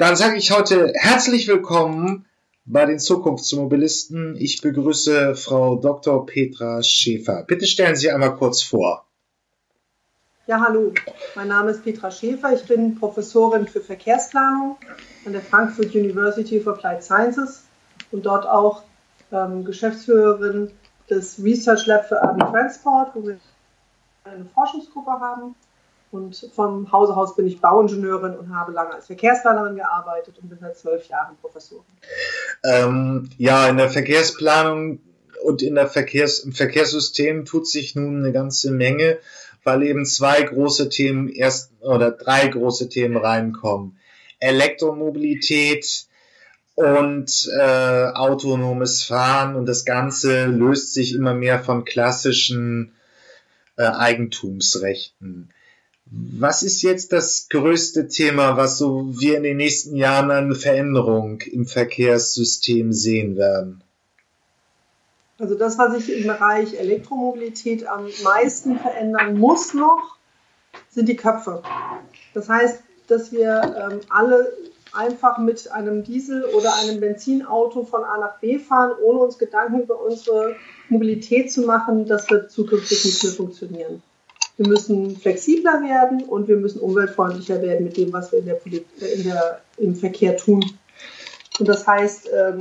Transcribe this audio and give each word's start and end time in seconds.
Dann 0.00 0.16
sage 0.16 0.38
ich 0.38 0.50
heute 0.50 0.94
herzlich 0.94 1.46
willkommen 1.46 2.24
bei 2.64 2.86
den 2.86 2.98
Zukunftsmobilisten. 2.98 4.34
Ich 4.34 4.62
begrüße 4.62 5.34
Frau 5.34 5.76
Dr. 5.76 6.24
Petra 6.24 6.82
Schäfer. 6.82 7.44
Bitte 7.46 7.66
stellen 7.66 7.96
Sie 7.96 8.10
einmal 8.10 8.34
kurz 8.34 8.62
vor. 8.62 9.04
Ja, 10.46 10.58
hallo. 10.66 10.94
Mein 11.34 11.48
Name 11.48 11.72
ist 11.72 11.84
Petra 11.84 12.10
Schäfer. 12.10 12.54
Ich 12.54 12.64
bin 12.64 12.94
Professorin 12.94 13.68
für 13.68 13.82
Verkehrsplanung 13.82 14.78
an 15.26 15.32
der 15.34 15.42
Frankfurt 15.42 15.94
University 15.94 16.58
of 16.58 16.68
Applied 16.68 17.04
Sciences 17.04 17.64
und 18.10 18.24
dort 18.24 18.46
auch 18.46 18.84
ähm, 19.32 19.66
Geschäftsführerin 19.66 20.70
des 21.10 21.38
Research 21.44 21.84
Lab 21.84 22.08
für 22.08 22.22
Urban 22.22 22.50
Transport, 22.50 23.14
wo 23.14 23.26
wir 23.26 23.38
eine 24.24 24.46
Forschungsgruppe 24.54 25.10
haben. 25.10 25.54
Und 26.10 26.50
vom 26.54 26.90
Hause 26.90 27.16
aus 27.16 27.36
bin 27.36 27.46
ich 27.46 27.60
Bauingenieurin 27.60 28.36
und 28.36 28.54
habe 28.54 28.72
lange 28.72 28.94
als 28.94 29.06
Verkehrsplanerin 29.06 29.76
gearbeitet 29.76 30.38
und 30.42 30.48
bin 30.48 30.58
seit 30.60 30.76
zwölf 30.76 31.06
Jahren 31.08 31.36
Professorin. 31.40 31.84
Ähm, 32.64 33.30
ja, 33.38 33.68
in 33.68 33.76
der 33.76 33.90
Verkehrsplanung 33.90 35.00
und 35.44 35.62
in 35.62 35.76
der 35.76 35.86
Verkehrs 35.86 36.40
im 36.40 36.52
Verkehrssystem 36.52 37.44
tut 37.44 37.68
sich 37.68 37.94
nun 37.94 38.18
eine 38.18 38.32
ganze 38.32 38.72
Menge, 38.72 39.18
weil 39.62 39.84
eben 39.84 40.04
zwei 40.04 40.42
große 40.42 40.88
Themen 40.88 41.28
erst 41.28 41.70
oder 41.80 42.10
drei 42.10 42.48
große 42.48 42.88
Themen 42.88 43.16
reinkommen. 43.16 43.96
Elektromobilität 44.40 46.06
und 46.74 47.50
äh, 47.56 48.06
autonomes 48.14 49.04
Fahren 49.04 49.54
und 49.54 49.66
das 49.66 49.84
Ganze 49.84 50.46
löst 50.46 50.94
sich 50.94 51.14
immer 51.14 51.34
mehr 51.34 51.62
von 51.62 51.84
klassischen 51.84 52.94
äh, 53.76 53.84
Eigentumsrechten. 53.84 55.50
Was 56.12 56.64
ist 56.64 56.82
jetzt 56.82 57.12
das 57.12 57.48
größte 57.48 58.08
Thema, 58.08 58.56
was 58.56 58.78
so 58.78 59.06
wir 59.20 59.36
in 59.36 59.44
den 59.44 59.58
nächsten 59.58 59.94
Jahren 59.94 60.32
eine 60.32 60.56
Veränderung 60.56 61.40
im 61.42 61.66
Verkehrssystem 61.66 62.92
sehen 62.92 63.36
werden? 63.36 63.82
Also 65.38 65.54
das, 65.54 65.78
was 65.78 65.94
sich 65.94 66.20
im 66.20 66.26
Bereich 66.26 66.74
Elektromobilität 66.74 67.86
am 67.86 68.08
meisten 68.24 68.78
verändern 68.78 69.38
muss 69.38 69.72
noch, 69.72 70.16
sind 70.90 71.08
die 71.08 71.16
Köpfe. 71.16 71.62
Das 72.34 72.48
heißt, 72.48 72.82
dass 73.06 73.30
wir 73.30 73.90
ähm, 73.90 74.00
alle 74.08 74.52
einfach 74.92 75.38
mit 75.38 75.70
einem 75.70 76.02
Diesel- 76.02 76.44
oder 76.44 76.74
einem 76.74 77.00
Benzinauto 77.00 77.84
von 77.84 78.02
A 78.02 78.18
nach 78.18 78.40
B 78.40 78.58
fahren, 78.58 78.92
ohne 79.02 79.20
uns 79.20 79.38
Gedanken 79.38 79.82
über 79.82 80.00
unsere 80.02 80.56
Mobilität 80.88 81.52
zu 81.52 81.62
machen, 81.62 82.06
das 82.06 82.28
wird 82.30 82.50
zukünftig 82.50 83.04
nicht 83.04 83.22
mehr 83.22 83.32
funktionieren. 83.32 84.02
Wir 84.60 84.68
müssen 84.68 85.16
flexibler 85.16 85.80
werden 85.82 86.24
und 86.24 86.46
wir 86.46 86.58
müssen 86.58 86.80
umweltfreundlicher 86.80 87.62
werden 87.62 87.82
mit 87.82 87.96
dem, 87.96 88.12
was 88.12 88.30
wir 88.30 88.40
in 88.40 88.44
der, 88.44 88.60
äh, 88.66 89.14
in 89.14 89.24
der 89.24 89.62
im 89.78 89.96
Verkehr 89.96 90.36
tun. 90.36 90.62
Und 91.58 91.66
das 91.66 91.86
heißt, 91.86 92.28
ähm, 92.30 92.58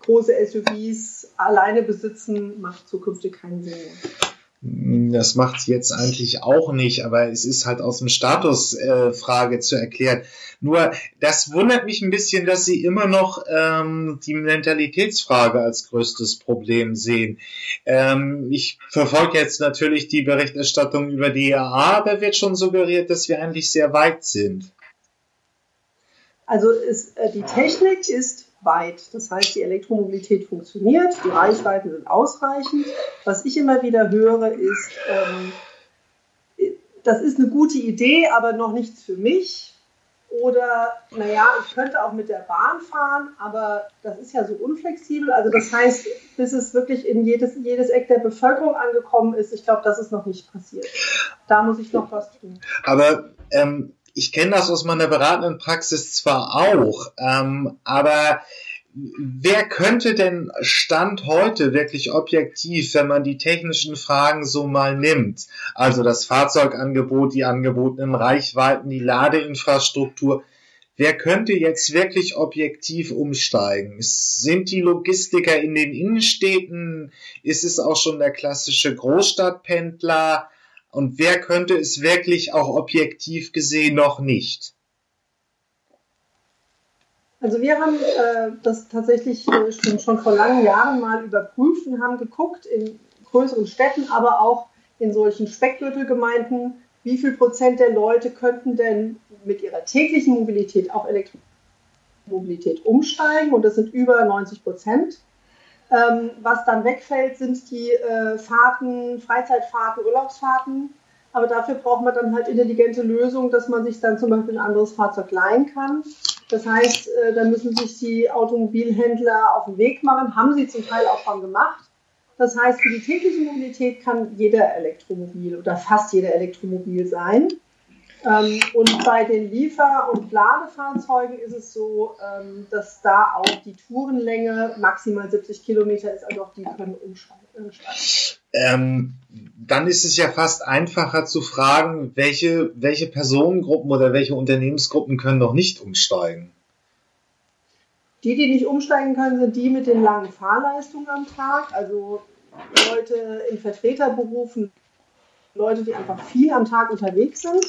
große 0.00 0.32
SUVs 0.46 1.34
alleine 1.36 1.82
besitzen 1.82 2.58
macht 2.62 2.88
zukünftig 2.88 3.34
keinen 3.34 3.62
Sinn 3.62 3.74
mehr. 3.74 4.30
Das 4.60 5.36
macht 5.36 5.68
jetzt 5.68 5.92
eigentlich 5.92 6.42
auch 6.42 6.72
nicht, 6.72 7.04
aber 7.04 7.30
es 7.30 7.44
ist 7.44 7.64
halt 7.64 7.80
aus 7.80 7.98
dem 7.98 8.08
Statusfrage 8.08 9.56
äh, 9.56 9.60
zu 9.60 9.76
erklären. 9.76 10.22
Nur, 10.60 10.90
das 11.20 11.52
wundert 11.52 11.84
mich 11.84 12.02
ein 12.02 12.10
bisschen, 12.10 12.44
dass 12.44 12.64
Sie 12.64 12.82
immer 12.82 13.06
noch 13.06 13.44
ähm, 13.48 14.18
die 14.26 14.34
Mentalitätsfrage 14.34 15.60
als 15.60 15.88
größtes 15.88 16.40
Problem 16.40 16.96
sehen. 16.96 17.38
Ähm, 17.86 18.48
ich 18.50 18.80
verfolge 18.90 19.38
jetzt 19.38 19.60
natürlich 19.60 20.08
die 20.08 20.22
Berichterstattung 20.22 21.10
über 21.10 21.30
die 21.30 21.50
IAA, 21.50 22.02
da 22.02 22.20
wird 22.20 22.34
schon 22.34 22.56
suggeriert, 22.56 23.10
dass 23.10 23.28
wir 23.28 23.40
eigentlich 23.40 23.70
sehr 23.70 23.92
weit 23.92 24.24
sind. 24.24 24.72
Also 26.46 26.70
ist, 26.70 27.16
äh, 27.16 27.30
die 27.30 27.42
Technik 27.42 28.08
ist 28.08 28.47
weit. 28.60 29.14
Das 29.14 29.30
heißt, 29.30 29.54
die 29.54 29.62
Elektromobilität 29.62 30.48
funktioniert, 30.48 31.14
die 31.24 31.30
Reichweiten 31.30 31.90
sind 31.90 32.06
ausreichend. 32.06 32.86
Was 33.24 33.44
ich 33.44 33.56
immer 33.56 33.82
wieder 33.82 34.10
höre, 34.10 34.52
ist, 34.52 34.90
ähm, 35.08 35.52
das 37.04 37.22
ist 37.22 37.38
eine 37.38 37.48
gute 37.48 37.78
Idee, 37.78 38.28
aber 38.28 38.52
noch 38.52 38.72
nichts 38.72 39.02
für 39.02 39.16
mich. 39.16 39.74
Oder, 40.30 40.92
naja, 41.10 41.46
ich 41.64 41.74
könnte 41.74 42.04
auch 42.04 42.12
mit 42.12 42.28
der 42.28 42.40
Bahn 42.46 42.80
fahren, 42.80 43.30
aber 43.38 43.86
das 44.02 44.18
ist 44.18 44.34
ja 44.34 44.44
so 44.44 44.52
unflexibel. 44.54 45.32
Also 45.32 45.50
das 45.50 45.72
heißt, 45.72 46.06
bis 46.36 46.52
es 46.52 46.74
wirklich 46.74 47.08
in 47.08 47.24
jedes, 47.24 47.56
jedes 47.56 47.88
Eck 47.88 48.08
der 48.08 48.18
Bevölkerung 48.18 48.74
angekommen 48.74 49.32
ist, 49.32 49.54
ich 49.54 49.64
glaube, 49.64 49.80
das 49.84 49.98
ist 49.98 50.12
noch 50.12 50.26
nicht 50.26 50.52
passiert. 50.52 50.86
Da 51.46 51.62
muss 51.62 51.78
ich 51.78 51.94
noch 51.94 52.12
was 52.12 52.30
tun. 52.38 52.60
Aber 52.84 53.30
ähm, 53.52 53.94
ich 54.18 54.32
kenne 54.32 54.50
das 54.50 54.68
aus 54.68 54.84
meiner 54.84 55.06
beratenden 55.06 55.58
Praxis 55.58 56.12
zwar 56.12 56.56
auch, 56.56 57.12
ähm, 57.18 57.78
aber 57.84 58.42
wer 58.92 59.68
könnte 59.68 60.16
denn 60.16 60.50
Stand 60.60 61.24
heute 61.24 61.72
wirklich 61.72 62.10
objektiv, 62.12 62.94
wenn 62.94 63.06
man 63.06 63.22
die 63.22 63.38
technischen 63.38 63.94
Fragen 63.94 64.44
so 64.44 64.66
mal 64.66 64.96
nimmt, 64.96 65.46
also 65.76 66.02
das 66.02 66.24
Fahrzeugangebot, 66.24 67.32
die 67.32 67.44
angebotenen 67.44 68.16
Reichweiten, 68.16 68.90
die 68.90 68.98
Ladeinfrastruktur, 68.98 70.42
wer 70.96 71.16
könnte 71.16 71.52
jetzt 71.52 71.92
wirklich 71.92 72.36
objektiv 72.36 73.12
umsteigen? 73.12 73.98
Sind 74.00 74.72
die 74.72 74.80
Logistiker 74.80 75.60
in 75.60 75.76
den 75.76 75.94
Innenstädten? 75.94 77.12
Ist 77.44 77.62
es 77.62 77.78
auch 77.78 77.96
schon 77.96 78.18
der 78.18 78.32
klassische 78.32 78.96
Großstadtpendler? 78.96 80.50
Und 80.90 81.18
wer 81.18 81.40
könnte 81.40 81.76
es 81.76 82.00
wirklich 82.00 82.54
auch 82.54 82.68
objektiv 82.68 83.52
gesehen 83.52 83.94
noch 83.94 84.20
nicht? 84.20 84.74
Also 87.40 87.60
wir 87.60 87.78
haben 87.78 87.94
äh, 87.96 88.52
das 88.62 88.88
tatsächlich 88.88 89.46
äh, 89.46 89.70
schon, 89.70 90.00
schon 90.00 90.18
vor 90.18 90.34
langen 90.34 90.64
Jahren 90.64 91.00
mal 91.00 91.24
überprüft 91.24 91.86
und 91.86 92.02
haben 92.02 92.18
geguckt 92.18 92.66
in 92.66 92.98
größeren 93.30 93.66
Städten, 93.66 94.08
aber 94.10 94.40
auch 94.40 94.68
in 94.98 95.12
solchen 95.12 95.46
Speckgürtelgemeinden, 95.46 96.82
wie 97.04 97.16
viel 97.16 97.32
Prozent 97.36 97.78
der 97.78 97.92
Leute 97.92 98.30
könnten 98.30 98.76
denn 98.76 99.20
mit 99.44 99.62
ihrer 99.62 99.84
täglichen 99.84 100.34
Mobilität 100.34 100.90
auf 100.90 101.06
Elektromobilität 101.06 102.84
umsteigen 102.84 103.52
und 103.52 103.62
das 103.62 103.76
sind 103.76 103.94
über 103.94 104.24
90 104.24 104.64
Prozent. 104.64 105.20
Ähm, 105.90 106.30
was 106.42 106.64
dann 106.66 106.84
wegfällt, 106.84 107.38
sind 107.38 107.70
die 107.70 107.92
äh, 107.92 108.38
Fahrten, 108.38 109.20
Freizeitfahrten, 109.20 110.04
Urlaubsfahrten. 110.04 110.90
Aber 111.32 111.46
dafür 111.46 111.76
braucht 111.76 112.04
man 112.04 112.14
dann 112.14 112.34
halt 112.34 112.48
intelligente 112.48 113.02
Lösungen, 113.02 113.50
dass 113.50 113.68
man 113.68 113.84
sich 113.84 114.00
dann 114.00 114.18
zum 114.18 114.30
Beispiel 114.30 114.58
ein 114.58 114.66
anderes 114.66 114.92
Fahrzeug 114.92 115.30
leihen 115.30 115.72
kann. 115.72 116.02
Das 116.50 116.66
heißt, 116.66 117.08
äh, 117.08 117.34
da 117.34 117.44
müssen 117.44 117.74
sich 117.76 117.98
die 117.98 118.30
Automobilhändler 118.30 119.54
auf 119.56 119.66
den 119.66 119.78
Weg 119.78 120.02
machen, 120.02 120.34
haben 120.34 120.54
sie 120.54 120.66
zum 120.66 120.86
Teil 120.86 121.06
auch 121.06 121.20
schon 121.20 121.40
gemacht. 121.40 121.88
Das 122.38 122.56
heißt, 122.56 122.80
für 122.80 122.90
die 122.90 123.00
tägliche 123.00 123.40
Mobilität 123.40 124.02
kann 124.02 124.36
jeder 124.36 124.74
Elektromobil 124.76 125.58
oder 125.58 125.76
fast 125.76 126.12
jeder 126.12 126.34
Elektromobil 126.34 127.06
sein. 127.06 127.48
Ähm, 128.24 128.60
und 128.74 129.04
bei 129.04 129.24
den 129.24 129.50
Liefer- 129.50 130.10
und 130.12 130.32
Ladefahrzeugen 130.32 131.38
ist 131.38 131.54
es 131.54 131.72
so, 131.72 132.16
ähm, 132.20 132.66
dass 132.70 133.00
da 133.00 133.34
auch 133.36 133.62
die 133.64 133.74
Tourenlänge 133.74 134.74
maximal 134.78 135.30
70 135.30 135.64
Kilometer 135.64 136.12
ist, 136.12 136.24
also 136.24 136.42
auch 136.42 136.54
die 136.54 136.64
können 136.64 136.94
umsteigen. 136.94 137.70
Ähm, 138.52 139.14
dann 139.56 139.86
ist 139.86 140.04
es 140.04 140.16
ja 140.16 140.28
fast 140.28 140.66
einfacher 140.66 141.26
zu 141.26 141.42
fragen, 141.42 142.12
welche, 142.14 142.72
welche 142.74 143.06
Personengruppen 143.06 143.90
oder 143.90 144.12
welche 144.12 144.34
Unternehmensgruppen 144.34 145.16
können 145.16 145.38
noch 145.38 145.52
nicht 145.52 145.80
umsteigen. 145.80 146.50
Die, 148.24 148.34
die 148.34 148.52
nicht 148.52 148.66
umsteigen 148.66 149.14
können, 149.14 149.38
sind 149.38 149.54
die 149.54 149.70
mit 149.70 149.86
den 149.86 150.02
langen 150.02 150.32
Fahrleistungen 150.32 151.08
am 151.08 151.26
Tag, 151.36 151.72
also 151.72 152.22
Leute 152.90 153.42
in 153.50 153.58
Vertreterberufen, 153.58 154.72
Leute, 155.54 155.84
die 155.84 155.94
einfach 155.94 156.20
viel 156.24 156.50
am 156.50 156.64
Tag 156.64 156.90
unterwegs 156.90 157.42
sind 157.42 157.64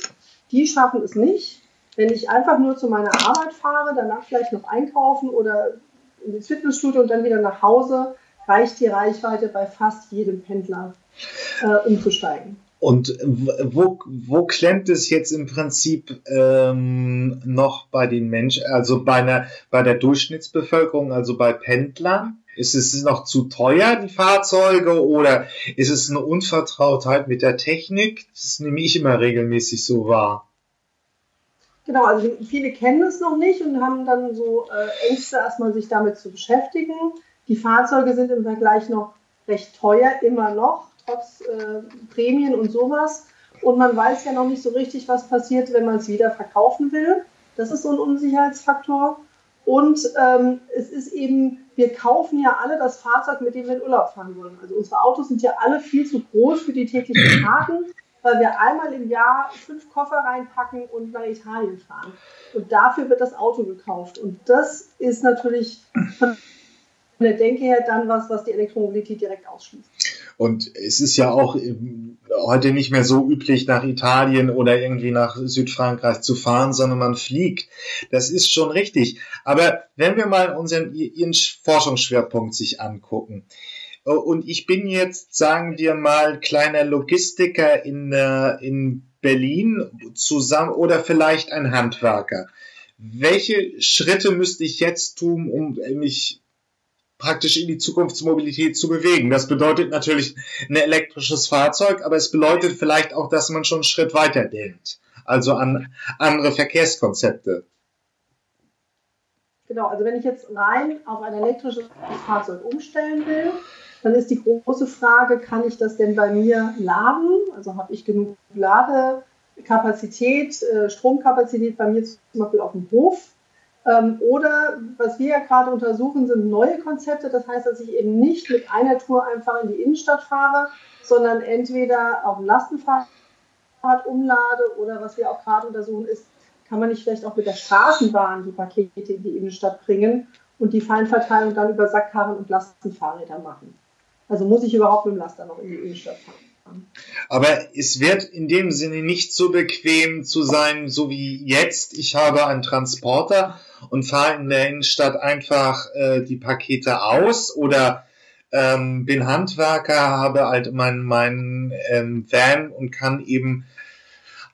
die 0.52 0.68
schaffen 0.68 1.02
es 1.04 1.16
nicht. 1.16 1.62
Wenn 1.96 2.12
ich 2.12 2.30
einfach 2.30 2.60
nur 2.60 2.78
zu 2.78 2.88
meiner 2.88 3.14
Arbeit 3.28 3.54
fahre, 3.54 3.94
danach 3.96 4.24
vielleicht 4.24 4.54
noch 4.54 4.64
einkaufen 4.64 5.30
oder 5.30 5.74
ins 6.26 6.48
Fitnessstudio 6.48 7.02
und 7.02 7.10
dann 7.10 7.24
wieder 7.24 7.42
nach 7.42 7.62
Hause, 7.62 8.16
reicht 8.48 8.80
die 8.80 8.88
Reichweite 8.88 9.48
bei 9.48 9.66
fast 9.66 10.12
jedem 10.12 10.42
Pendler 10.42 10.94
äh, 11.62 11.88
umzusteigen. 11.88 12.58
Und 12.80 13.18
wo, 13.26 14.00
wo 14.06 14.46
klemmt 14.46 14.88
es 14.88 15.10
jetzt 15.10 15.32
im 15.32 15.48
Prinzip 15.48 16.22
ähm, 16.28 17.42
noch 17.44 17.88
bei 17.88 18.08
den 18.08 18.30
Menschen, 18.30 18.64
also 18.66 19.04
bei, 19.04 19.16
einer, 19.16 19.48
bei 19.70 19.84
der 19.84 19.96
Durchschnittsbevölkerung, 19.96 21.12
also 21.12 21.38
bei 21.38 21.52
Pendlern? 21.52 22.38
Ist 22.56 22.76
es 22.76 23.04
noch 23.04 23.26
zu 23.26 23.44
teuer, 23.44 23.98
die 23.98 24.10
Fahrzeuge, 24.10 25.06
oder 25.06 25.48
ist 25.76 25.90
es 25.90 26.10
eine 26.10 26.20
Unvertrautheit 26.20 27.28
mit 27.28 27.42
der 27.42 27.58
Technik? 27.58 28.28
Das 28.34 28.60
nehme 28.60 28.80
ich 28.82 28.96
immer 28.98 29.20
regelmäßig 29.20 29.86
so 29.86 30.08
wahr. 30.08 30.50
Genau, 31.86 32.06
also 32.06 32.38
viele 32.48 32.72
kennen 32.72 33.02
es 33.04 33.20
noch 33.20 33.38
nicht 33.38 33.62
und 33.62 33.82
haben 33.82 34.06
dann 34.06 34.36
so 34.36 34.68
äh, 34.70 35.10
Ängste, 35.10 35.38
erstmal 35.38 35.74
sich 35.74 35.88
damit 35.88 36.18
zu 36.18 36.32
beschäftigen. 36.32 36.94
Die 37.48 37.56
Fahrzeuge 37.56 38.14
sind 38.14 38.32
im 38.32 38.44
Vergleich 38.44 38.90
noch 38.90 39.16
recht 39.48 39.76
teuer, 39.80 40.12
immer 40.22 40.54
noch, 40.54 40.88
trotz 41.10 41.42
äh, 41.42 41.82
Prämien 42.14 42.56
und 42.56 42.72
sowas. 42.72 43.28
Und 43.62 43.78
man 43.78 43.96
weiß 43.96 44.26
ja 44.26 44.32
noch 44.32 44.48
nicht 44.48 44.62
so 44.62 44.70
richtig, 44.70 45.08
was 45.08 45.28
passiert, 45.28 45.74
wenn 45.74 45.86
man 45.86 45.96
es 45.96 46.08
wieder 46.08 46.32
verkaufen 46.32 46.92
will. 46.92 47.24
Das 47.58 47.72
ist 47.72 47.84
so 47.84 47.92
ein 47.92 48.00
Unsicherheitsfaktor. 48.00 49.20
Und 49.66 50.00
ähm, 50.18 50.62
es 50.76 50.90
ist 50.90 51.12
eben, 51.14 51.70
wir 51.76 51.94
kaufen 51.94 52.42
ja 52.42 52.58
alle 52.64 52.78
das 52.78 53.02
Fahrzeug, 53.02 53.42
mit 53.42 53.56
dem 53.56 53.68
wir 53.68 53.76
in 53.76 53.82
Urlaub 53.82 54.14
fahren 54.14 54.36
wollen. 54.38 54.58
Also 54.62 54.76
unsere 54.76 55.02
Autos 55.02 55.28
sind 55.28 55.42
ja 55.42 55.54
alle 55.60 55.80
viel 55.80 56.06
zu 56.06 56.22
groß 56.24 56.62
für 56.62 56.74
die 56.74 56.86
täglichen 56.86 57.44
Fahrten, 57.46 57.86
weil 58.24 58.40
wir 58.40 58.60
einmal 58.60 58.94
im 58.94 59.10
Jahr 59.10 59.52
fünf 59.52 59.90
Koffer 59.92 60.18
reinpacken 60.18 60.86
und 60.86 61.12
nach 61.12 61.26
Italien 61.26 61.78
fahren. 61.78 62.14
Und 62.54 62.72
dafür 62.72 63.10
wird 63.10 63.22
das 63.22 63.36
Auto 63.36 63.64
gekauft. 63.64 64.18
Und 64.18 64.40
das 64.46 64.90
ist 64.98 65.24
natürlich 65.24 65.84
von 66.18 66.38
der 67.20 67.34
Denke 67.34 67.66
her 67.66 67.84
dann 67.86 68.08
was, 68.08 68.30
was 68.30 68.46
die 68.46 68.54
Elektromobilität 68.54 69.20
direkt 69.20 69.48
ausschließt. 69.48 69.90
Und 70.40 70.74
es 70.74 71.02
ist 71.02 71.18
ja 71.18 71.32
auch 71.32 71.58
heute 72.46 72.72
nicht 72.72 72.92
mehr 72.92 73.04
so 73.04 73.30
üblich, 73.30 73.68
nach 73.68 73.84
Italien 73.84 74.50
oder 74.50 74.82
irgendwie 74.82 75.12
nach 75.12 75.36
Südfrankreich 75.36 76.22
zu 76.22 76.34
fahren, 76.34 76.72
sondern 76.72 76.98
man 76.98 77.16
fliegt. 77.16 77.68
Das 78.10 78.30
ist 78.30 78.50
schon 78.50 78.72
richtig. 78.72 79.20
Aber 79.44 79.84
wenn 79.98 80.16
wir 80.16 80.28
mal 80.28 80.56
unseren 80.56 80.94
Ihren 80.94 81.34
Forschungsschwerpunkt 81.34 82.56
sich 82.56 82.80
angucken, 82.80 83.48
äh, 84.06 84.12
und 84.12 84.48
ich 84.48 84.66
bin 84.66 84.88
jetzt, 84.88 85.36
sagen 85.36 85.78
wir 85.78 85.94
mal, 85.96 86.40
kleiner 86.40 86.86
Logistiker 86.86 87.84
in, 87.84 88.14
äh, 88.14 88.66
in 88.66 89.10
Berlin 89.20 89.92
zusammen 90.14 90.72
oder 90.72 91.04
vielleicht 91.04 91.52
ein 91.52 91.74
Handwerker. 91.74 92.48
Welche 92.98 93.74
Schritte 93.82 94.32
müsste 94.32 94.64
ich 94.64 94.80
jetzt 94.80 95.16
tun, 95.16 95.52
um 95.52 95.78
mich 96.00 96.42
praktisch 97.20 97.58
in 97.58 97.68
die 97.68 97.78
Zukunftsmobilität 97.78 98.76
zu 98.78 98.90
bewegen. 98.90 99.30
Das 99.30 99.48
bedeutet 99.48 99.92
natürlich 99.92 100.36
ein 100.68 100.78
elektrisches 100.78 101.48
Fahrzeug, 101.48 102.04
aber 102.04 102.16
es 102.16 102.32
bedeutet 102.32 102.80
vielleicht 102.80 103.14
auch, 103.14 103.30
dass 103.30 103.50
man 103.50 103.66
schon 103.66 103.80
einen 103.80 103.84
Schritt 103.84 104.16
weiter 104.16 104.46
denkt. 104.46 105.00
Also 105.26 105.54
an 105.54 105.94
andere 106.18 106.52
Verkehrskonzepte. 106.52 107.66
Genau, 109.68 109.88
also 109.88 110.04
wenn 110.04 110.16
ich 110.16 110.24
jetzt 110.24 110.48
rein 110.56 111.02
auf 111.06 111.22
ein 111.22 111.36
elektrisches 111.36 111.84
Fahrzeug 112.26 112.66
umstellen 112.66 113.28
will, 113.28 113.52
dann 114.02 114.16
ist 114.16 114.32
die 114.32 114.42
große 114.42 114.88
Frage, 114.88 115.40
kann 115.40 115.68
ich 115.68 115.78
das 115.78 115.98
denn 115.98 116.16
bei 116.16 116.32
mir 116.32 116.74
laden? 116.80 117.30
Also 117.56 117.76
habe 117.76 117.94
ich 117.94 118.06
genug 118.06 118.38
Ladekapazität, 118.56 120.64
äh, 120.64 120.90
Stromkapazität 120.90 121.78
bei 121.78 121.88
mir 121.88 122.04
zum 122.04 122.18
Beispiel 122.34 122.62
auf 122.62 122.72
dem 122.72 122.88
Hof? 122.92 123.30
Ähm, 123.90 124.18
oder 124.20 124.80
was 124.98 125.18
wir 125.20 125.30
ja 125.30 125.40
gerade 125.40 125.72
untersuchen, 125.72 126.28
sind 126.28 126.50
neue 126.50 126.80
Konzepte. 126.80 127.30
Das 127.30 127.48
heißt, 127.48 127.66
dass 127.66 127.80
ich 127.80 127.94
eben 127.94 128.20
nicht 128.20 128.50
mit 128.50 128.72
einer 128.72 129.00
Tour 129.00 129.26
einfach 129.26 129.64
in 129.64 129.70
die 129.70 129.82
Innenstadt 129.82 130.24
fahre, 130.24 130.70
sondern 131.02 131.42
entweder 131.42 132.22
auf 132.26 132.38
dem 132.38 132.46
Lastenfahrrad 132.46 133.08
umlade 134.06 134.78
oder 134.78 135.02
was 135.02 135.18
wir 135.18 135.30
auch 135.30 135.44
gerade 135.44 135.68
untersuchen 135.68 136.06
ist, 136.06 136.26
kann 136.68 136.80
man 136.80 136.90
nicht 136.90 137.04
vielleicht 137.04 137.26
auch 137.26 137.36
mit 137.36 137.48
der 137.48 137.54
Straßenbahn 137.54 138.46
die 138.46 138.52
Pakete 138.52 139.14
in 139.14 139.24
die 139.24 139.38
Innenstadt 139.38 139.84
bringen 139.86 140.28
und 140.60 140.74
die 140.74 140.82
Feinverteilung 140.82 141.56
dann 141.56 141.72
über 141.72 141.88
Sackkarren 141.88 142.38
und 142.38 142.50
Lastenfahrräder 142.50 143.40
machen. 143.40 143.74
Also 144.28 144.46
muss 144.46 144.64
ich 144.64 144.76
überhaupt 144.76 145.08
mit 145.08 145.16
dem 145.16 145.20
Laster 145.20 145.46
noch 145.46 145.58
in 145.58 145.70
die 145.70 145.76
Innenstadt 145.76 146.18
fahren. 146.18 146.86
Aber 147.30 147.48
es 147.76 148.00
wird 148.00 148.24
in 148.26 148.48
dem 148.48 148.70
Sinne 148.70 149.02
nicht 149.02 149.34
so 149.34 149.50
bequem 149.50 150.24
zu 150.24 150.44
sein, 150.44 150.88
so 150.88 151.10
wie 151.10 151.44
jetzt. 151.44 151.98
Ich 151.98 152.16
habe 152.16 152.46
einen 152.46 152.62
Transporter 152.62 153.60
und 153.90 154.04
fahre 154.04 154.36
in 154.36 154.50
der 154.50 154.70
Innenstadt 154.70 155.16
einfach 155.16 155.88
äh, 155.96 156.22
die 156.22 156.38
Pakete 156.38 157.02
aus 157.02 157.56
oder 157.56 158.06
ähm, 158.52 159.06
bin 159.06 159.28
Handwerker, 159.28 160.00
habe 160.00 160.48
halt 160.48 160.74
meinen 160.74 161.04
mein, 161.04 161.74
ähm, 161.90 162.26
Van 162.30 162.72
und 162.72 162.92
kann 162.92 163.24
eben 163.26 163.66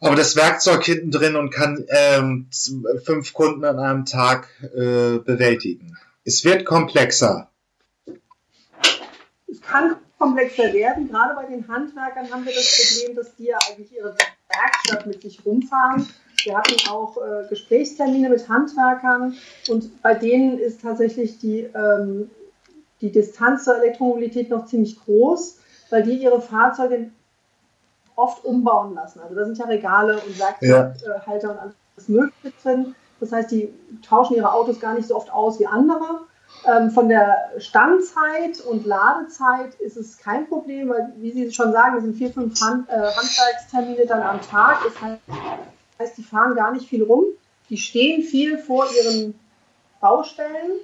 aber 0.01 0.16
das 0.16 0.36
Werkzeug 0.36 0.83
hinten 0.83 1.12
drin 1.12 1.36
und 1.36 1.50
kann 1.50 1.86
ähm, 1.89 2.48
fünf 3.04 3.33
Kunden 3.33 3.63
an 3.63 3.80
einem 3.80 4.06
Tag 4.06 4.50
äh, 4.62 5.19
bewältigen. 5.19 5.98
Es 6.24 6.44
wird 6.44 6.66
komplexer. 6.66 7.50
Es 9.48 9.62
kann 9.62 9.95
komplexer 10.18 10.74
werden. 10.74 11.10
Gerade 11.10 11.36
bei 11.36 11.45
den 11.45 11.68
Handwerkern 11.68 12.30
haben 12.31 12.45
wir 12.45 12.54
das 12.54 12.98
Problem, 12.98 13.16
dass 13.16 13.36
die 13.36 13.45
ja 13.45 13.57
eigentlich 13.69 13.94
ihre 13.94 14.16
Werkstatt 14.50 15.07
mit 15.07 15.22
sich 15.22 15.39
rumfahren. 15.45 16.07
Wir 16.44 16.58
hatten 16.58 16.90
auch 16.90 17.18
äh, 17.18 17.48
Gesprächstermine 17.50 18.30
mit 18.30 18.48
Handwerkern 18.50 19.36
und 19.70 20.02
bei 20.02 20.14
denen 20.14 20.60
ist 20.60 20.82
tatsächlich 20.82 21.40
die, 21.40 21.62
ähm, 21.62 22.30
die 23.02 23.12
Distanz 23.12 23.66
zur 23.66 23.78
Elektromobilität 23.78 24.50
noch 24.50 24.66
ziemlich 24.66 25.00
groß, 25.04 25.60
weil 25.90 26.04
die 26.04 26.18
ihre 26.18 26.42
Fahrzeuge 26.42 27.10
oft 28.16 28.46
umbauen 28.46 28.96
lassen. 28.96 29.20
Also 29.20 29.36
da 29.36 29.46
sind 29.46 29.58
ja 29.58 29.66
Regale 29.66 30.20
und 30.26 30.40
Werkzeughalter 30.40 31.48
ja. 31.48 31.54
und 31.54 31.60
alles 31.60 32.08
Mögliche 32.08 32.54
drin. 32.64 32.96
Das 33.20 33.32
heißt, 33.32 33.52
die 33.52 33.74
tauschen 34.08 34.36
ihre 34.36 34.54
Autos 34.54 34.80
gar 34.80 34.94
nicht 34.94 35.08
so 35.08 35.16
oft 35.16 35.32
aus 35.32 35.60
wie 35.60 35.68
andere. 35.68 36.26
Ähm, 36.66 36.90
von 36.90 37.10
der 37.10 37.52
Standzeit 37.58 38.62
und 38.70 38.86
Ladezeit 38.86 39.76
ist 39.76 39.98
es 39.98 40.18
kein 40.18 40.48
Problem, 40.48 40.90
weil, 40.90 41.14
wie 41.18 41.32
Sie 41.32 41.52
schon 41.52 41.72
sagen, 41.72 41.98
es 41.98 42.04
sind 42.04 42.16
vier, 42.16 42.32
fünf 42.32 42.60
Hand, 42.62 42.90
äh, 42.90 42.94
Handwerkstermine 42.94 44.06
dann 44.08 44.22
am 44.22 44.42
Tag. 44.42 44.80
Das 44.84 44.94
heißt, 46.00 46.18
die 46.18 46.24
fahren 46.24 46.56
gar 46.56 46.74
nicht 46.74 46.88
viel 46.88 47.03
rum. 47.03 47.25
Die 47.69 47.77
stehen 47.77 48.21
viel 48.21 48.57
vor 48.57 48.86
ihren 49.01 49.33
Baustellen, 50.00 50.80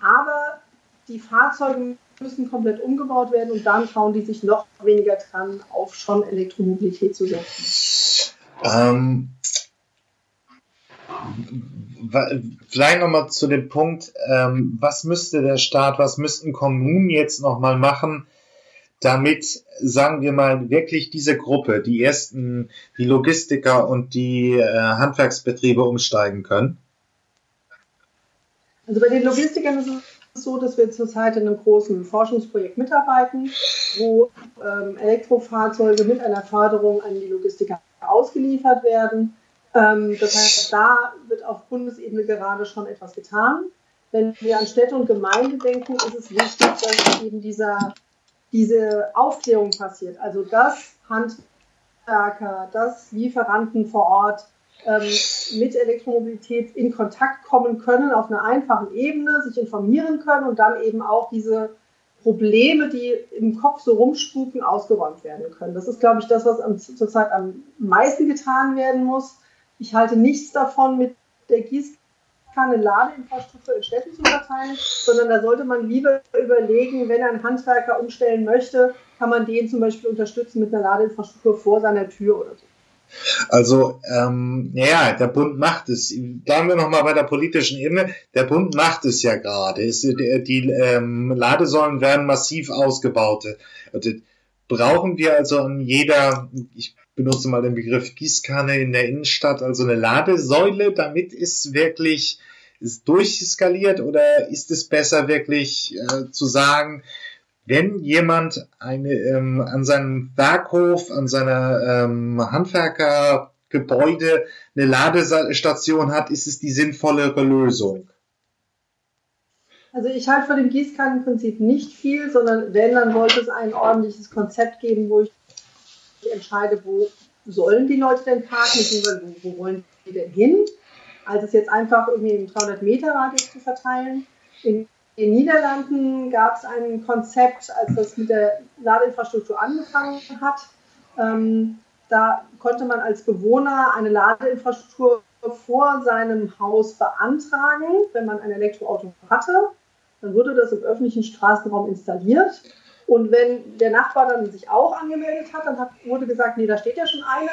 aber 0.00 0.60
die 1.08 1.18
Fahrzeuge 1.18 1.96
müssen 2.20 2.50
komplett 2.50 2.80
umgebaut 2.80 3.32
werden 3.32 3.52
und 3.52 3.64
dann 3.64 3.86
trauen 3.86 4.12
die 4.12 4.22
sich 4.22 4.42
noch 4.42 4.66
weniger 4.82 5.16
dran, 5.16 5.60
auf 5.70 5.94
schon 5.94 6.22
Elektromobilität 6.22 7.14
zu 7.14 7.26
setzen. 7.26 8.34
Ähm, 8.64 9.30
vielleicht 12.68 13.00
nochmal 13.00 13.28
zu 13.28 13.46
dem 13.46 13.68
Punkt, 13.68 14.12
ähm, 14.28 14.78
was 14.80 15.04
müsste 15.04 15.42
der 15.42 15.58
Staat, 15.58 15.98
was 15.98 16.16
müssten 16.16 16.52
Kommunen 16.52 17.10
jetzt 17.10 17.42
nochmal 17.42 17.78
machen, 17.78 18.26
damit, 19.00 19.64
sagen 19.80 20.22
wir 20.22 20.32
mal, 20.32 20.70
wirklich 20.70 21.10
diese 21.10 21.36
Gruppe, 21.36 21.82
die 21.82 22.02
ersten, 22.02 22.70
die 22.98 23.04
Logistiker 23.04 23.88
und 23.88 24.14
die 24.14 24.52
äh, 24.52 24.64
Handwerksbetriebe 24.64 25.82
umsteigen 25.82 26.42
können? 26.42 26.78
Also 28.86 29.00
bei 29.00 29.08
den 29.08 29.24
Logistikern 29.24 29.78
ist 29.78 29.88
es 30.34 30.44
so, 30.44 30.58
dass 30.58 30.76
wir 30.78 30.90
zurzeit 30.90 31.36
in 31.36 31.46
einem 31.46 31.58
großen 31.58 32.04
Forschungsprojekt 32.04 32.78
mitarbeiten, 32.78 33.50
wo 33.98 34.30
ähm, 34.62 34.96
Elektrofahrzeuge 34.98 36.04
mit 36.04 36.20
einer 36.20 36.42
Förderung 36.42 37.02
an 37.02 37.18
die 37.18 37.26
Logistiker 37.26 37.80
ausgeliefert 38.00 38.84
werden 38.84 39.34
ähm, 39.76 40.16
das 40.18 40.34
heißt, 40.34 40.72
da 40.72 41.12
wird 41.28 41.44
auf 41.44 41.64
Bundesebene 41.66 42.24
gerade 42.24 42.64
schon 42.64 42.86
etwas 42.86 43.14
getan. 43.14 43.66
Wenn 44.10 44.34
wir 44.40 44.58
an 44.58 44.66
Städte 44.66 44.96
und 44.96 45.06
Gemeinde 45.06 45.58
denken, 45.58 45.96
ist 45.96 46.14
es 46.14 46.30
wichtig, 46.30 46.66
dass 46.66 47.22
eben 47.22 47.42
dieser, 47.42 47.94
diese 48.56 49.10
Aufklärung 49.14 49.70
passiert. 49.70 50.18
Also 50.18 50.42
dass 50.42 50.94
Handwerker, 51.10 52.70
dass 52.72 53.12
Lieferanten 53.12 53.86
vor 53.86 54.06
Ort 54.06 54.48
ähm, 54.86 55.02
mit 55.58 55.76
Elektromobilität 55.76 56.74
in 56.74 56.92
Kontakt 56.92 57.44
kommen 57.44 57.78
können 57.78 58.12
auf 58.12 58.30
einer 58.30 58.44
einfachen 58.44 58.94
Ebene, 58.94 59.42
sich 59.42 59.58
informieren 59.58 60.20
können 60.20 60.48
und 60.48 60.58
dann 60.58 60.82
eben 60.82 61.02
auch 61.02 61.28
diese 61.28 61.70
Probleme, 62.22 62.88
die 62.88 63.12
im 63.36 63.60
Kopf 63.60 63.82
so 63.82 63.94
rumspuken, 63.94 64.62
ausgeräumt 64.62 65.22
werden 65.22 65.50
können. 65.52 65.74
Das 65.74 65.86
ist, 65.86 66.00
glaube 66.00 66.20
ich, 66.20 66.26
das, 66.26 66.46
was 66.46 66.96
zurzeit 66.96 67.30
am 67.32 67.62
meisten 67.78 68.26
getan 68.26 68.74
werden 68.74 69.04
muss. 69.04 69.36
Ich 69.78 69.94
halte 69.94 70.16
nichts 70.16 70.52
davon, 70.52 70.96
mit 70.96 71.14
der 71.50 71.60
Gießkanne 71.60 72.05
Ladeinfrastruktur 72.56 73.76
in 73.76 73.82
Städten 73.82 74.14
zu 74.14 74.22
verteilen, 74.22 74.76
sondern 74.76 75.28
da 75.28 75.42
sollte 75.42 75.64
man 75.64 75.88
lieber 75.88 76.20
überlegen, 76.42 77.08
wenn 77.08 77.22
ein 77.22 77.42
Handwerker 77.42 78.00
umstellen 78.00 78.44
möchte, 78.44 78.94
kann 79.18 79.30
man 79.30 79.46
den 79.46 79.68
zum 79.68 79.80
Beispiel 79.80 80.10
unterstützen 80.10 80.60
mit 80.60 80.72
einer 80.72 80.82
Ladeinfrastruktur 80.82 81.58
vor 81.58 81.80
seiner 81.80 82.08
Tür 82.08 82.40
oder 82.40 82.50
so. 82.56 82.64
Also, 83.50 84.00
ähm, 84.12 84.72
ja, 84.74 85.12
der 85.12 85.28
Bund 85.28 85.58
macht 85.58 85.88
es. 85.88 86.12
Bleiben 86.44 86.68
wir 86.68 86.76
nochmal 86.76 87.04
bei 87.04 87.12
der 87.12 87.22
politischen 87.22 87.78
Ebene. 87.78 88.14
Der 88.34 88.44
Bund 88.44 88.74
macht 88.74 89.04
es 89.04 89.22
ja 89.22 89.36
gerade. 89.36 89.82
Die, 89.82 90.42
die 90.42 90.70
ähm, 90.70 91.30
Ladesäulen 91.30 92.00
werden 92.00 92.26
massiv 92.26 92.70
ausgebaut. 92.70 93.44
Brauchen 94.68 95.16
wir 95.18 95.36
also 95.36 95.60
an 95.60 95.80
jeder, 95.80 96.50
ich 96.74 96.96
benutze 97.14 97.48
mal 97.48 97.62
den 97.62 97.74
Begriff 97.74 98.14
Gießkanne 98.14 98.78
in 98.78 98.92
der 98.92 99.08
Innenstadt, 99.08 99.62
also 99.62 99.84
eine 99.84 99.94
Ladesäule, 99.94 100.92
damit 100.92 101.32
ist 101.32 101.72
wirklich 101.72 102.38
ist 102.80 103.08
durchskaliert 103.08 104.00
oder 104.00 104.48
ist 104.48 104.70
es 104.70 104.88
besser 104.88 105.28
wirklich 105.28 105.96
äh, 105.96 106.30
zu 106.30 106.46
sagen, 106.46 107.02
wenn 107.66 107.98
jemand 107.98 108.66
eine, 108.78 109.12
ähm, 109.12 109.60
an 109.60 109.84
seinem 109.84 110.30
Werkhof, 110.36 111.10
an 111.10 111.26
seiner 111.26 112.04
ähm, 112.04 112.40
Handwerkergebäude 112.40 114.44
eine 114.76 114.86
Ladestation 114.86 116.12
hat, 116.12 116.30
ist 116.30 116.46
es 116.46 116.60
die 116.60 116.70
sinnvollere 116.70 117.42
Lösung? 117.42 118.08
Also 119.92 120.08
ich 120.10 120.28
halte 120.28 120.46
von 120.46 120.58
dem 120.58 120.70
Gießkannenprinzip 120.70 121.58
nicht 121.58 121.92
viel, 121.92 122.30
sondern 122.30 122.72
wenn, 122.74 122.94
dann 122.94 123.12
sollte 123.12 123.40
es 123.40 123.48
ein 123.48 123.74
ordentliches 123.74 124.30
Konzept 124.30 124.78
geben, 124.80 125.08
wo 125.08 125.22
ich 125.22 125.32
entscheide, 126.32 126.80
wo 126.84 127.08
sollen 127.46 127.88
die 127.88 127.96
Leute 127.96 128.22
denn 128.24 128.44
parken, 128.44 128.78
wo, 128.78 129.32
wo 129.42 129.58
wollen 129.58 129.84
die 130.04 130.12
denn 130.12 130.30
hin. 130.30 130.64
Als 131.26 131.44
es 131.44 131.52
jetzt 131.52 131.68
einfach 131.70 132.08
irgendwie 132.08 132.34
im 132.34 132.46
300 132.46 132.82
Meter 132.82 133.14
Radius 133.14 133.52
zu 133.52 133.60
verteilen. 133.60 134.26
In 134.62 134.88
den 135.18 135.30
Niederlanden 135.32 136.30
gab 136.30 136.56
es 136.56 136.64
ein 136.64 137.04
Konzept, 137.06 137.70
als 137.80 137.94
das 137.94 138.16
mit 138.16 138.28
der 138.28 138.60
Ladeinfrastruktur 138.82 139.60
angefangen 139.60 140.20
hat. 140.40 140.60
Ähm, 141.18 141.78
da 142.08 142.44
konnte 142.58 142.84
man 142.84 143.00
als 143.00 143.22
Bewohner 143.22 143.94
eine 143.96 144.10
Ladeinfrastruktur 144.10 145.22
vor 145.64 146.02
seinem 146.04 146.52
Haus 146.58 146.94
beantragen, 146.94 147.86
wenn 148.12 148.26
man 148.26 148.40
ein 148.40 148.50
Elektroauto 148.50 149.12
hatte. 149.28 149.70
Dann 150.20 150.34
wurde 150.34 150.54
das 150.54 150.72
im 150.72 150.82
öffentlichen 150.82 151.22
Straßenraum 151.22 151.88
installiert. 151.88 152.62
Und 153.06 153.30
wenn 153.30 153.78
der 153.78 153.90
Nachbar 153.90 154.28
dann 154.28 154.50
sich 154.50 154.68
auch 154.68 155.00
angemeldet 155.00 155.52
hat, 155.52 155.64
dann 155.64 155.78
hat, 155.78 155.90
wurde 156.04 156.26
gesagt, 156.26 156.58
nee, 156.58 156.66
da 156.66 156.76
steht 156.76 156.96
ja 156.96 157.06
schon 157.06 157.22
einer. 157.22 157.50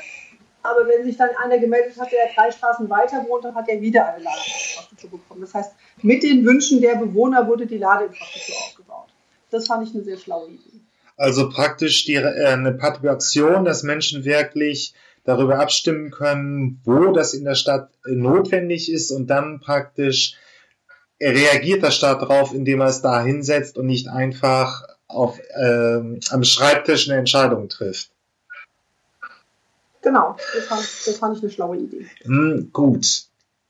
Aber 0.64 0.88
wenn 0.88 1.04
sich 1.04 1.18
dann 1.18 1.30
einer 1.44 1.60
gemeldet 1.60 2.00
hat, 2.00 2.12
der 2.12 2.30
drei 2.34 2.50
Straßen 2.50 2.90
weiter 2.90 3.26
wohnt, 3.28 3.44
dann 3.44 3.54
hat 3.54 3.68
er 3.68 3.82
wieder 3.82 4.06
eine 4.08 4.24
Ladeinfrastruktur 4.24 5.12
bekommen. 5.12 5.42
Das 5.42 5.54
heißt, 5.54 5.74
mit 6.02 6.24
den 6.24 6.46
Wünschen 6.46 6.82
der 6.82 6.96
Bewohner 6.96 7.46
wurde 7.48 7.66
die 7.66 7.78
Ladeinfrastruktur 7.78 8.56
aufgebaut. 8.56 9.10
Das 9.52 9.68
fand 9.68 9.88
ich 9.88 9.94
eine 9.94 10.04
sehr 10.04 10.18
schlaue 10.18 10.48
Idee. 10.48 10.80
Also 11.18 11.50
praktisch 11.50 12.06
die, 12.06 12.16
äh, 12.16 12.46
eine 12.46 12.72
Partizipation, 12.72 13.66
dass 13.66 13.84
Menschen 13.84 14.24
wirklich 14.24 14.94
darüber 15.26 15.60
abstimmen 15.60 16.12
können, 16.12 16.82
wo 16.86 17.12
das 17.12 17.34
in 17.34 17.44
der 17.44 17.56
Stadt 17.56 17.90
äh, 18.06 18.12
notwendig 18.12 18.92
ist 18.92 19.12
und 19.12 19.28
dann 19.28 19.60
praktisch 19.60 20.36
reagiert 21.22 21.84
der 21.84 21.92
Staat 21.92 22.22
darauf, 22.22 22.54
indem 22.54 22.82
er 22.82 22.88
es 22.88 23.02
da 23.02 23.22
hinsetzt 23.22 23.78
und 23.78 23.86
nicht 23.86 24.08
einfach 24.08 24.84
auf, 25.08 25.40
äh, 25.40 26.20
am 26.30 26.44
Schreibtisch 26.44 27.10
eine 27.10 27.20
Entscheidung 27.20 27.70
trifft. 27.70 28.13
Genau, 30.04 30.36
das 30.54 30.66
fand, 30.66 30.82
das 30.82 31.18
fand 31.18 31.38
ich 31.38 31.44
eine 31.44 31.52
schlaue 31.52 31.78
Idee. 31.78 32.06
Hm, 32.24 32.70
gut. 32.72 33.26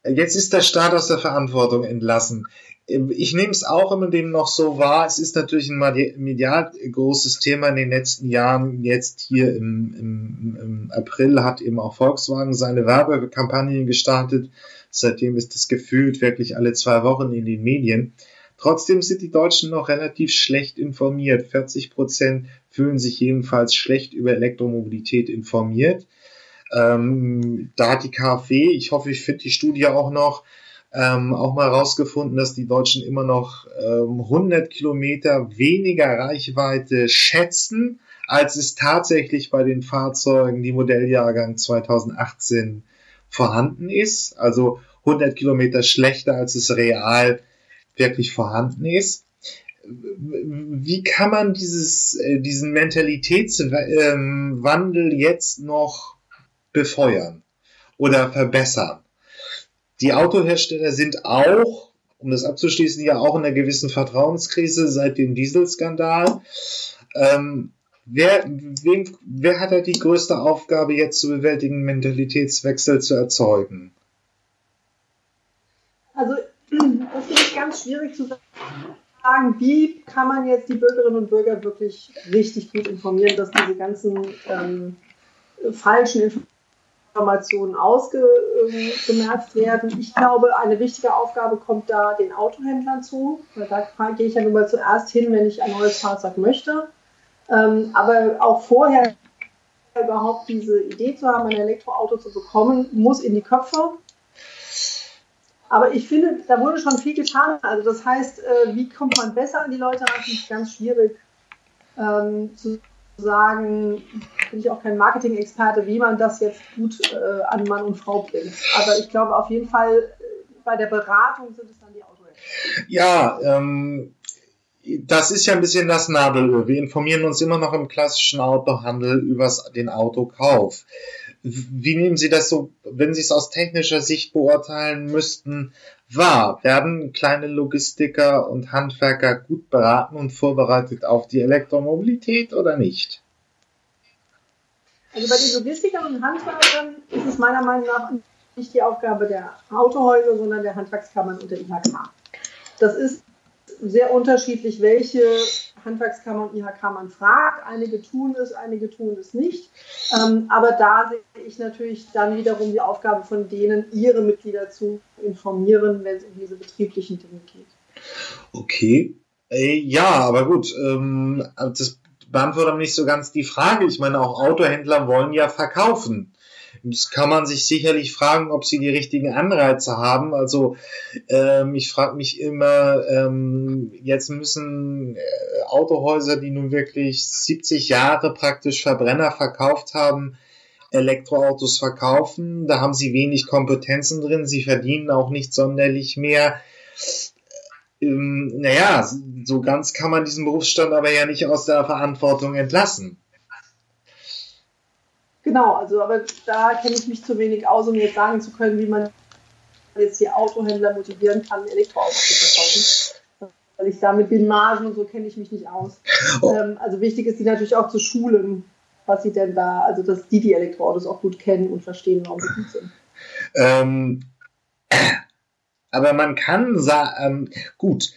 Jetzt 0.06 0.36
ist 0.36 0.52
der 0.52 0.62
Staat 0.62 0.94
aus 0.94 1.08
der 1.08 1.20
Verantwortung 1.20 1.84
entlassen. 1.84 2.48
Ich 2.86 3.34
nehme 3.34 3.52
es 3.52 3.64
auch 3.64 3.94
immer 3.94 4.10
dem 4.10 4.32
noch 4.32 4.48
so 4.48 4.78
wahr. 4.78 5.06
Es 5.06 5.18
ist 5.18 5.38
natürlich 5.38 5.70
ein 5.70 5.78
medial 6.18 6.72
großes 6.92 7.40
Thema 7.40 7.70
in 7.70 7.78
den 7.78 7.90
letzten 7.90 8.28
Jahren. 8.28 8.84
Jetzt 8.84 9.22
hier 9.22 9.56
im, 9.56 9.96
im, 9.98 10.58
im 10.62 10.92
April 10.92 11.42
hat 11.42 11.62
eben 11.62 11.80
auch 11.80 11.96
Volkswagen 11.96 12.54
seine 12.54 12.86
Werbekampagne 12.86 13.86
gestartet. 13.86 14.50
Seitdem 14.90 15.38
ist 15.38 15.56
das 15.56 15.70
gefühlt 15.70 16.20
wirklich 16.20 16.58
alle 16.58 16.74
zwei 16.74 17.04
Wochen 17.04 17.32
in 17.32 17.46
den 17.46 17.64
Medien. 17.64 18.14
Trotzdem 18.58 19.02
sind 19.02 19.22
die 19.22 19.32
Deutschen 19.32 19.70
noch 19.70 19.88
relativ 19.88 20.32
schlecht 20.32 20.78
informiert. 20.78 21.48
40 21.48 21.90
Prozent 21.90 22.48
fühlen 22.70 23.00
sich 23.00 23.20
jedenfalls 23.20 23.74
schlecht 23.74 24.14
über 24.14 24.34
Elektromobilität 24.34 25.30
informiert. 25.30 26.06
Ähm, 26.76 27.72
da 27.76 27.92
hat 27.92 28.04
die 28.04 28.12
KfW, 28.12 28.72
ich 28.72 28.92
hoffe, 28.92 29.12
ich 29.12 29.24
finde 29.24 29.44
die 29.44 29.52
Studie 29.52 29.88
auch 29.88 30.12
noch, 30.12 30.44
ähm, 30.94 31.34
auch 31.34 31.54
mal 31.54 31.70
rausgefunden, 31.70 32.38
dass 32.38 32.54
die 32.54 32.68
Deutschen 32.68 33.04
immer 33.04 33.24
noch 33.24 33.66
ähm, 33.80 34.22
100 34.22 34.70
Kilometer 34.70 35.50
weniger 35.58 36.08
Reichweite 36.08 37.10
schätzen, 37.10 38.00
als 38.28 38.56
es 38.56 38.76
tatsächlich 38.76 39.50
bei 39.50 39.64
den 39.64 39.82
Fahrzeugen, 39.82 40.64
die 40.64 40.72
Modelljahrgang 40.72 41.58
2018 41.58 42.84
vorhanden 43.28 43.90
ist. 43.90 44.38
Also 44.38 44.80
100 45.06 45.36
Kilometer 45.36 45.84
schlechter, 45.84 46.36
als 46.36 46.56
es 46.56 46.74
real 46.76 47.42
wirklich 47.96 48.34
vorhanden 48.34 48.86
ist. 48.86 49.26
Wie 49.86 51.04
kann 51.04 51.30
man 51.32 51.54
dieses, 51.54 52.16
äh, 52.16 52.40
diesen 52.40 52.72
Mentalitätswandel 52.72 55.14
jetzt 55.14 55.60
noch 55.60 56.13
befeuern 56.74 57.44
oder 57.98 58.32
verbessern. 58.32 59.00
Die 60.02 60.14
Autohersteller 60.14 60.92
sind 60.92 61.24
auch, 61.24 61.92
um 62.18 62.32
das 62.32 62.44
abzuschließen, 62.44 63.04
ja 63.04 63.18
auch 63.18 63.36
in 63.36 63.46
einer 63.46 63.54
gewissen 63.54 63.90
Vertrauenskrise 63.90 64.92
seit 64.92 65.18
dem 65.18 65.36
Dieselskandal. 65.36 66.42
Ähm, 67.16 67.72
wer, 68.06 68.44
wem, 68.46 69.16
wer 69.26 69.60
hat 69.60 69.72
da 69.72 69.82
die 69.82 70.00
größte 70.00 70.38
Aufgabe 70.38 70.94
jetzt 70.94 71.22
zu 71.22 71.30
bewältigen, 71.30 71.84
Mentalitätswechsel 71.84 73.02
zu 73.02 73.16
erzeugen? 73.16 73.94
Also, 76.14 76.34
das 77.14 77.30
ist 77.30 77.56
ganz 77.56 77.84
schwierig 77.84 78.16
zu 78.16 78.28
sagen, 78.28 79.56
wie 79.60 80.02
kann 80.02 80.28
man 80.28 80.48
jetzt 80.48 80.68
die 80.70 80.76
Bürgerinnen 80.76 81.16
und 81.16 81.30
Bürger 81.30 81.64
wirklich 81.64 82.12
richtig 82.32 82.72
gut 82.72 82.88
informieren, 82.88 83.38
dass 83.38 83.52
diese 83.52 83.76
ganzen 83.76 84.20
ähm, 84.50 84.98
falschen 85.72 86.24
Informationen 86.24 86.53
Informationen 87.14 87.76
ausgemerzt 87.76 89.56
werden. 89.56 90.00
Ich 90.00 90.16
glaube, 90.16 90.58
eine 90.58 90.80
wichtige 90.80 91.14
Aufgabe 91.14 91.58
kommt 91.58 91.88
da 91.92 92.14
den 92.14 92.34
Autohändlern 92.34 93.04
zu. 93.04 93.40
Da 93.56 94.12
gehe 94.18 94.26
ich 94.26 94.34
ja 94.34 94.42
nun 94.42 94.54
mal 94.54 94.68
zuerst 94.68 95.12
hin, 95.12 95.32
wenn 95.32 95.46
ich 95.46 95.62
ein 95.62 95.72
neues 95.72 96.00
Fahrzeug 96.00 96.40
möchte. 96.40 96.88
Ähm, 97.50 97.92
aber 97.94 98.38
auch 98.40 98.64
vorher 98.64 99.14
überhaupt 99.94 100.50
diese 100.50 100.82
Idee 100.82 101.16
zu 101.16 101.28
haben, 101.28 101.50
ein 101.50 101.62
Elektroauto 101.62 102.18
zu 102.18 102.34
bekommen, 102.34 102.90
muss 102.94 103.20
in 103.20 103.36
die 103.36 103.42
Köpfe. 103.42 103.92
Aber 105.70 105.92
ich 105.94 106.08
finde, 106.08 106.40
da 106.48 106.60
wurde 106.60 106.80
schon 106.80 106.98
viel 106.98 107.14
getan. 107.14 107.60
Also 107.62 107.84
das 107.84 108.04
heißt, 108.04 108.40
äh, 108.40 108.76
wie 108.76 108.90
kommt 108.90 109.18
man 109.18 109.36
besser 109.36 109.62
an 109.62 109.70
die 109.70 109.78
Leute 109.78 110.02
ran, 110.02 110.24
ist 110.26 110.50
ganz 110.50 110.74
schwierig 110.74 111.16
ähm, 111.96 112.58
zu 112.58 112.80
sagen, 113.18 114.02
bin 114.54 114.60
ich 114.60 114.70
auch 114.70 114.84
kein 114.84 114.98
Marketing-Experte, 114.98 115.88
wie 115.88 115.98
man 115.98 116.16
das 116.16 116.40
jetzt 116.40 116.62
gut 116.76 117.12
äh, 117.12 117.42
an 117.48 117.64
Mann 117.64 117.82
und 117.82 117.96
Frau 117.96 118.22
bringt. 118.22 118.54
Aber 118.80 119.00
ich 119.00 119.10
glaube 119.10 119.36
auf 119.36 119.50
jeden 119.50 119.68
Fall, 119.68 119.98
äh, 119.98 120.24
bei 120.64 120.78
der 120.78 120.86
Beratung 120.86 121.56
sind 121.56 121.72
es 121.72 121.80
dann 121.80 121.92
die 121.92 122.04
Autohändler. 122.04 122.40
Ja, 122.88 123.40
ähm, 123.42 124.14
das 124.84 125.32
ist 125.32 125.48
ja 125.48 125.54
ein 125.54 125.62
bisschen 125.62 125.88
das 125.88 126.08
Nadelöhr. 126.08 126.68
Wir 126.68 126.78
informieren 126.78 127.24
uns 127.24 127.42
immer 127.42 127.58
noch 127.58 127.74
im 127.74 127.88
klassischen 127.88 128.42
Autohandel 128.42 129.22
über 129.22 129.52
den 129.76 129.90
Autokauf. 129.90 130.86
Wie 131.42 131.96
nehmen 131.96 132.16
Sie 132.16 132.30
das 132.30 132.48
so, 132.48 132.70
wenn 132.84 133.16
Sie 133.16 133.22
es 133.22 133.32
aus 133.32 133.50
technischer 133.50 134.02
Sicht 134.02 134.34
beurteilen 134.34 135.08
müssten, 135.08 135.74
wahr? 136.12 136.60
Werden 136.62 137.12
kleine 137.12 137.48
Logistiker 137.48 138.48
und 138.52 138.72
Handwerker 138.72 139.34
gut 139.34 139.72
beraten 139.72 140.16
und 140.16 140.30
vorbereitet 140.30 141.06
auf 141.06 141.28
die 141.28 141.42
Elektromobilität 141.42 142.54
oder 142.54 142.78
nicht? 142.78 143.23
Also 145.14 145.28
bei 145.28 145.36
den 145.38 145.54
Logistikern 145.54 146.16
und 146.16 146.24
Handwerkern 146.24 146.96
ist 147.10 147.26
es 147.26 147.38
meiner 147.38 147.64
Meinung 147.64 147.86
nach 147.86 148.12
nicht 148.56 148.74
die 148.74 148.82
Aufgabe 148.82 149.28
der 149.28 149.52
Autohäuser, 149.72 150.38
sondern 150.38 150.64
der 150.64 150.76
Handwerkskammern 150.76 151.40
und 151.40 151.50
der 151.50 151.60
IHK. 151.60 152.10
Das 152.80 152.96
ist 152.96 153.24
sehr 153.82 154.14
unterschiedlich, 154.14 154.82
welche 154.82 155.22
Handwerkskammer 155.84 156.50
und 156.50 156.56
IHK 156.56 156.84
man 156.84 157.10
fragt. 157.10 157.66
Einige 157.68 158.02
tun 158.02 158.36
es, 158.42 158.54
einige 158.54 158.90
tun 158.90 159.18
es 159.20 159.34
nicht. 159.34 159.70
Ähm, 160.14 160.46
aber 160.50 160.72
da 160.72 161.10
sehe 161.10 161.46
ich 161.46 161.60
natürlich 161.60 162.08
dann 162.14 162.38
wiederum 162.38 162.72
die 162.72 162.82
Aufgabe 162.82 163.24
von 163.24 163.50
denen, 163.50 163.86
ihre 163.92 164.22
Mitglieder 164.22 164.70
zu 164.70 165.02
informieren, 165.22 166.04
wenn 166.04 166.18
es 166.18 166.24
um 166.24 166.40
diese 166.40 166.56
betrieblichen 166.56 167.20
Dinge 167.20 167.42
geht. 167.52 167.68
Okay. 168.54 169.16
Äh, 169.50 169.78
ja, 169.80 170.06
aber 170.06 170.46
gut. 170.46 170.74
Ähm, 170.78 171.46
das 171.58 172.00
beantwortet 172.34 172.78
nicht 172.78 172.96
so 172.96 173.06
ganz 173.06 173.32
die 173.32 173.44
Frage. 173.44 173.86
Ich 173.86 174.00
meine, 174.00 174.20
auch 174.20 174.42
Autohändler 174.42 175.08
wollen 175.08 175.32
ja 175.32 175.48
verkaufen. 175.48 176.34
Das 176.82 177.12
kann 177.12 177.30
man 177.30 177.46
sich 177.46 177.68
sicherlich 177.68 178.12
fragen, 178.14 178.52
ob 178.52 178.66
sie 178.66 178.80
die 178.80 178.90
richtigen 178.90 179.32
Anreize 179.32 179.98
haben. 179.98 180.34
Also 180.34 180.76
ähm, 181.30 181.76
ich 181.76 181.92
frage 181.92 182.16
mich 182.16 182.42
immer, 182.42 183.08
ähm, 183.08 183.92
jetzt 184.02 184.30
müssen 184.30 185.16
äh, 185.16 185.20
Autohäuser, 185.68 186.38
die 186.38 186.50
nun 186.50 186.72
wirklich 186.72 187.26
70 187.26 187.88
Jahre 187.90 188.34
praktisch 188.34 188.82
Verbrenner 188.82 189.32
verkauft 189.32 189.94
haben, 189.94 190.36
Elektroautos 190.90 191.78
verkaufen. 191.78 192.68
Da 192.68 192.82
haben 192.82 192.96
sie 192.96 193.14
wenig 193.14 193.46
Kompetenzen 193.46 194.22
drin. 194.22 194.48
Sie 194.48 194.64
verdienen 194.64 195.12
auch 195.12 195.30
nicht 195.30 195.54
sonderlich 195.54 196.18
mehr. 196.18 196.56
Ähm, 198.04 198.52
naja, 198.56 199.08
so 199.46 199.62
ganz 199.62 199.94
kann 199.94 200.12
man 200.12 200.26
diesen 200.26 200.46
Berufsstand 200.46 200.94
aber 200.94 201.12
ja 201.12 201.26
nicht 201.26 201.46
aus 201.46 201.66
der 201.66 201.86
Verantwortung 201.86 202.56
entlassen. 202.56 203.18
Genau, 205.44 205.76
also 205.76 206.02
aber 206.02 206.22
da 206.46 206.74
kenne 206.82 206.96
ich 206.96 207.08
mich 207.08 207.24
zu 207.24 207.38
wenig 207.38 207.68
aus, 207.68 207.88
um 207.88 207.96
jetzt 207.96 208.16
sagen 208.16 208.40
zu 208.40 208.52
können, 208.52 208.80
wie 208.80 208.86
man 208.86 209.10
jetzt 209.98 210.20
die 210.20 210.30
Autohändler 210.30 210.94
motivieren 210.94 211.44
kann, 211.48 211.68
Elektroautos 211.68 212.28
zu 212.28 212.34
verkaufen. 212.34 213.54
Weil 213.78 213.88
ich 213.88 214.00
da 214.00 214.14
mit 214.14 214.32
den 214.32 214.48
Margen 214.48 214.86
und 214.86 214.96
so 214.96 215.04
kenne 215.04 215.28
ich 215.28 215.36
mich 215.36 215.52
nicht 215.52 215.68
aus. 215.68 216.00
Oh. 216.42 216.54
Ähm, 216.54 216.78
also 216.80 217.02
wichtig 217.02 217.28
ist, 217.28 217.40
die 217.40 217.44
natürlich 217.44 217.76
auch 217.76 217.90
zu 217.90 218.00
schulen, 218.00 218.64
was 219.06 219.24
sie 219.24 219.34
denn 219.34 219.54
da, 219.54 219.82
also 219.82 220.02
dass 220.04 220.28
die 220.30 220.40
die 220.40 220.54
Elektroautos 220.54 221.06
auch 221.06 221.22
gut 221.22 221.40
kennen 221.40 221.68
und 221.68 221.84
verstehen, 221.84 222.24
warum 222.26 222.40
sie 222.40 222.54
gut 222.56 222.72
sind. 222.72 222.92
Ähm, 223.56 224.22
aber 225.94 226.14
man 226.14 226.36
kann 226.36 226.80
sagen, 226.80 227.48
ähm, 227.48 227.50
gut, 227.78 228.14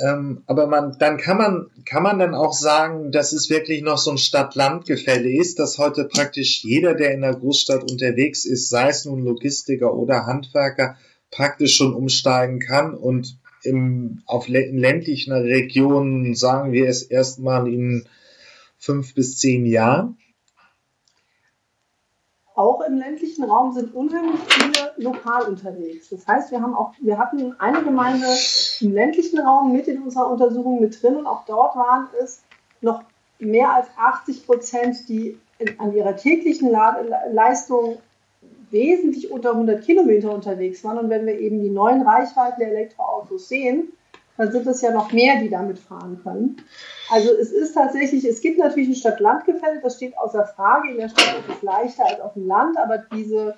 Ähm, 0.00 0.44
aber 0.46 0.68
man, 0.68 0.96
dann 1.00 1.16
kann 1.16 1.38
man, 1.38 1.70
kann 1.84 2.04
man 2.04 2.20
dann 2.20 2.34
auch 2.34 2.52
sagen, 2.52 3.10
dass 3.10 3.32
es 3.32 3.50
wirklich 3.50 3.82
noch 3.82 3.98
so 3.98 4.12
ein 4.12 4.18
Stadt-Land-Gefälle 4.18 5.28
ist, 5.28 5.58
dass 5.58 5.78
heute 5.78 6.04
praktisch 6.04 6.62
jeder, 6.62 6.94
der 6.94 7.12
in 7.12 7.22
der 7.22 7.34
Großstadt 7.34 7.90
unterwegs 7.90 8.44
ist, 8.44 8.68
sei 8.68 8.90
es 8.90 9.04
nun 9.06 9.24
Logistiker 9.24 9.92
oder 9.94 10.26
Handwerker, 10.26 10.96
praktisch 11.32 11.74
schon 11.76 11.94
umsteigen 11.94 12.60
kann 12.60 12.94
und 12.94 13.38
im, 13.64 14.22
auf 14.26 14.46
ländlichen 14.46 15.32
Regionen 15.32 16.34
sagen 16.36 16.70
wir 16.72 16.88
es 16.88 17.02
erstmal 17.02 17.66
in 17.66 18.06
fünf 18.76 19.14
bis 19.14 19.36
zehn 19.36 19.66
Jahren. 19.66 20.16
Auch 22.54 22.82
im 22.86 22.96
ländlichen 22.98 23.17
Raum 23.44 23.72
sind 23.72 23.94
unheimlich 23.94 24.40
viele 24.48 24.92
lokal 24.96 25.42
unterwegs. 25.44 26.08
Das 26.10 26.26
heißt, 26.26 26.50
wir 26.50 26.60
haben 26.60 26.74
auch, 26.74 26.92
wir 27.00 27.18
hatten 27.18 27.54
eine 27.58 27.82
Gemeinde 27.82 28.26
im 28.80 28.92
ländlichen 28.92 29.38
Raum 29.40 29.72
mit 29.72 29.88
in 29.88 30.02
unserer 30.02 30.30
Untersuchung 30.30 30.80
mit 30.80 31.02
drin 31.02 31.16
und 31.16 31.26
auch 31.26 31.44
dort 31.46 31.76
waren 31.76 32.08
es 32.22 32.42
noch 32.80 33.02
mehr 33.38 33.72
als 33.72 33.86
80 33.96 34.46
Prozent, 34.46 35.08
die 35.08 35.38
in, 35.58 35.78
an 35.80 35.94
ihrer 35.94 36.16
täglichen 36.16 36.70
Leistung 37.32 37.98
wesentlich 38.70 39.30
unter 39.30 39.52
100 39.52 39.84
Kilometer 39.84 40.34
unterwegs 40.34 40.84
waren. 40.84 40.98
Und 40.98 41.10
wenn 41.10 41.26
wir 41.26 41.38
eben 41.38 41.62
die 41.62 41.70
neuen 41.70 42.02
Reichweiten 42.02 42.60
der 42.60 42.68
Elektroautos 42.68 43.48
sehen, 43.48 43.92
dann 44.36 44.52
sind 44.52 44.66
es 44.66 44.80
ja 44.82 44.92
noch 44.92 45.12
mehr, 45.12 45.40
die 45.40 45.50
damit 45.50 45.78
fahren 45.78 46.20
können. 46.22 46.56
Also 47.10 47.32
es 47.32 47.52
ist 47.52 47.74
tatsächlich, 47.74 48.24
es 48.24 48.40
gibt 48.40 48.58
natürlich 48.58 48.88
ein 48.88 48.94
Stadt-Land-Gefälle, 48.94 49.80
das 49.82 49.96
steht 49.96 50.16
außer 50.18 50.46
Frage. 50.46 50.90
In 50.90 50.98
der 50.98 51.08
Stadt 51.08 51.38
ist 51.38 51.56
es 51.56 51.62
leichter 51.62 52.04
als 52.06 52.20
auf 52.20 52.34
dem 52.34 52.46
Land, 52.46 52.76
aber 52.76 52.98
diese 52.98 53.56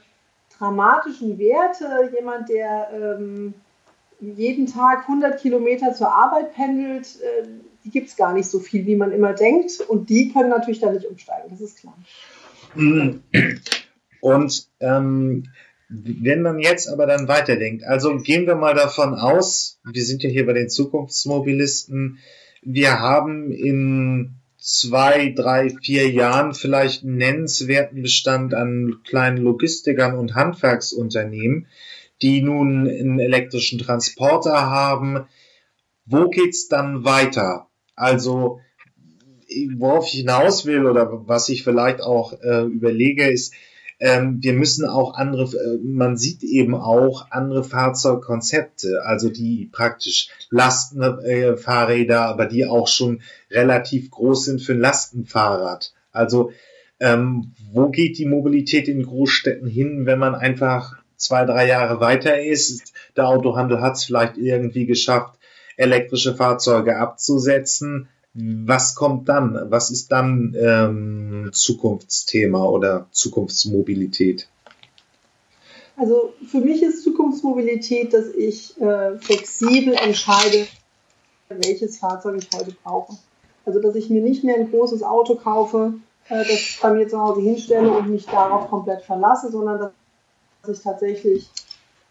dramatischen 0.58 1.38
Werte, 1.38 2.10
jemand, 2.14 2.48
der 2.48 2.90
ähm, 2.92 3.54
jeden 4.20 4.66
Tag 4.66 5.02
100 5.02 5.40
Kilometer 5.40 5.94
zur 5.94 6.12
Arbeit 6.12 6.54
pendelt, 6.54 7.06
äh, 7.20 7.46
die 7.84 7.90
gibt 7.90 8.08
es 8.08 8.16
gar 8.16 8.34
nicht 8.34 8.48
so 8.48 8.60
viel, 8.60 8.86
wie 8.86 8.96
man 8.96 9.12
immer 9.12 9.32
denkt. 9.32 9.80
Und 9.80 10.10
die 10.10 10.32
können 10.32 10.50
natürlich 10.50 10.80
da 10.80 10.92
nicht 10.92 11.06
umsteigen, 11.06 11.50
das 11.50 11.60
ist 11.60 11.78
klar. 11.78 11.96
Und 14.20 14.68
ähm, 14.80 15.44
wenn 15.88 16.42
man 16.42 16.60
jetzt 16.60 16.88
aber 16.88 17.06
dann 17.06 17.26
weiterdenkt, 17.26 17.84
also 17.84 18.18
gehen 18.18 18.46
wir 18.46 18.54
mal 18.54 18.74
davon 18.74 19.14
aus, 19.14 19.80
wir 19.84 20.04
sind 20.04 20.22
ja 20.22 20.30
hier 20.30 20.46
bei 20.46 20.52
den 20.52 20.68
Zukunftsmobilisten, 20.68 22.18
wir 22.62 23.00
haben 23.00 23.50
in 23.50 24.34
zwei, 24.58 25.32
drei, 25.34 25.70
vier 25.70 26.10
Jahren 26.10 26.54
vielleicht 26.54 27.02
einen 27.02 27.16
nennenswerten 27.16 28.02
Bestand 28.02 28.54
an 28.54 29.00
kleinen 29.04 29.38
Logistikern 29.38 30.16
und 30.16 30.34
Handwerksunternehmen, 30.34 31.66
die 32.20 32.42
nun 32.42 32.86
einen 32.86 33.18
elektrischen 33.18 33.78
Transporter 33.78 34.70
haben. 34.70 35.26
Wo 36.04 36.28
geht's 36.28 36.68
dann 36.68 37.04
weiter? 37.04 37.68
Also, 37.96 38.60
worauf 39.76 40.06
ich 40.06 40.12
hinaus 40.20 40.66
will 40.66 40.86
oder 40.86 41.26
was 41.26 41.48
ich 41.48 41.64
vielleicht 41.64 42.02
auch 42.02 42.34
äh, 42.42 42.64
überlege, 42.64 43.28
ist, 43.28 43.54
ähm, 44.00 44.38
wir 44.40 44.54
müssen 44.54 44.88
auch 44.88 45.14
andere, 45.14 45.44
äh, 45.44 45.78
man 45.82 46.16
sieht 46.16 46.42
eben 46.42 46.74
auch 46.74 47.30
andere 47.30 47.62
Fahrzeugkonzepte, 47.62 49.02
also 49.04 49.28
die 49.28 49.68
praktisch 49.70 50.30
Lastenfahrräder, 50.48 52.22
aber 52.22 52.46
die 52.46 52.64
auch 52.64 52.88
schon 52.88 53.20
relativ 53.50 54.10
groß 54.10 54.46
sind 54.46 54.62
für 54.62 54.72
ein 54.72 54.80
Lastenfahrrad. 54.80 55.92
Also 56.12 56.50
ähm, 56.98 57.52
wo 57.72 57.90
geht 57.90 58.18
die 58.18 58.26
Mobilität 58.26 58.88
in 58.88 59.02
Großstädten 59.02 59.68
hin, 59.68 60.06
wenn 60.06 60.18
man 60.18 60.34
einfach 60.34 60.96
zwei, 61.16 61.44
drei 61.44 61.66
Jahre 61.68 62.00
weiter 62.00 62.40
ist? 62.40 62.94
Der 63.16 63.28
Autohandel 63.28 63.82
hat 63.82 63.96
es 63.96 64.04
vielleicht 64.04 64.38
irgendwie 64.38 64.86
geschafft, 64.86 65.38
elektrische 65.76 66.34
Fahrzeuge 66.34 66.96
abzusetzen 66.96 68.08
was 68.34 68.94
kommt 68.94 69.28
dann? 69.28 69.58
Was 69.70 69.90
ist 69.90 70.12
dann 70.12 70.54
ähm, 70.58 71.50
Zukunftsthema 71.52 72.64
oder 72.64 73.06
Zukunftsmobilität? 73.10 74.48
Also 75.96 76.32
für 76.46 76.60
mich 76.60 76.82
ist 76.82 77.02
Zukunftsmobilität, 77.02 78.14
dass 78.14 78.28
ich 78.28 78.80
äh, 78.80 79.18
flexibel 79.18 79.94
entscheide, 79.94 80.66
welches 81.48 81.98
Fahrzeug 81.98 82.38
ich 82.38 82.48
heute 82.58 82.74
brauche. 82.82 83.16
Also 83.66 83.80
dass 83.80 83.94
ich 83.96 84.08
mir 84.08 84.22
nicht 84.22 84.44
mehr 84.44 84.56
ein 84.56 84.70
großes 84.70 85.02
Auto 85.02 85.34
kaufe, 85.34 85.94
äh, 86.28 86.44
das 86.44 86.78
bei 86.80 86.94
mir 86.94 87.08
zu 87.08 87.20
Hause 87.20 87.42
hinstelle 87.42 87.90
und 87.90 88.08
mich 88.08 88.26
darauf 88.26 88.68
komplett 88.70 89.02
verlasse, 89.02 89.50
sondern 89.50 89.90
dass 90.62 90.78
ich 90.78 90.82
tatsächlich 90.82 91.50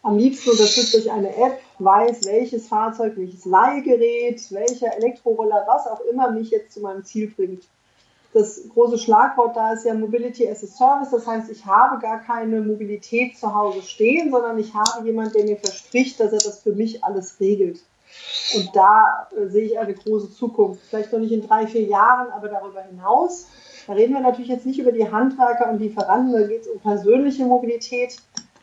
am 0.01 0.17
liebsten 0.17 0.51
unterstützt 0.51 0.93
durch 0.93 1.11
eine 1.11 1.35
App, 1.35 1.59
weiß, 1.79 2.25
welches 2.25 2.67
Fahrzeug, 2.67 3.13
welches 3.17 3.45
Leihgerät, 3.45 4.41
welcher 4.51 4.95
Elektroroller, 4.95 5.65
was 5.67 5.87
auch 5.87 6.01
immer 6.01 6.31
mich 6.31 6.51
jetzt 6.51 6.73
zu 6.73 6.81
meinem 6.81 7.03
Ziel 7.03 7.31
bringt. 7.35 7.63
Das 8.31 8.61
große 8.73 8.99
Schlagwort 8.99 9.55
da 9.55 9.73
ist 9.73 9.85
ja 9.85 9.93
Mobility 9.93 10.47
as 10.47 10.63
a 10.63 10.67
Service. 10.67 11.09
Das 11.09 11.25
heißt, 11.25 11.49
ich 11.49 11.65
habe 11.65 11.99
gar 11.99 12.19
keine 12.19 12.61
Mobilität 12.61 13.37
zu 13.37 13.53
Hause 13.53 13.81
stehen, 13.81 14.31
sondern 14.31 14.59
ich 14.59 14.73
habe 14.73 15.05
jemanden, 15.05 15.33
der 15.33 15.45
mir 15.45 15.57
verspricht, 15.57 16.19
dass 16.19 16.31
er 16.31 16.39
das 16.39 16.61
für 16.61 16.73
mich 16.73 17.03
alles 17.03 17.39
regelt. 17.39 17.79
Und 18.55 18.69
da 18.75 19.27
äh, 19.35 19.47
sehe 19.47 19.65
ich 19.65 19.79
eine 19.79 19.95
große 19.95 20.31
Zukunft. 20.31 20.81
Vielleicht 20.89 21.11
noch 21.11 21.19
nicht 21.19 21.31
in 21.31 21.45
drei, 21.47 21.65
vier 21.67 21.83
Jahren, 21.83 22.31
aber 22.31 22.49
darüber 22.49 22.81
hinaus. 22.81 23.47
Da 23.87 23.93
reden 23.93 24.13
wir 24.13 24.21
natürlich 24.21 24.49
jetzt 24.49 24.65
nicht 24.65 24.79
über 24.79 24.91
die 24.91 25.11
Handwerker 25.11 25.69
und 25.71 25.79
Lieferanten, 25.79 26.31
da 26.31 26.47
geht 26.47 26.61
es 26.61 26.67
um 26.67 26.79
persönliche 26.79 27.45
Mobilität 27.45 28.17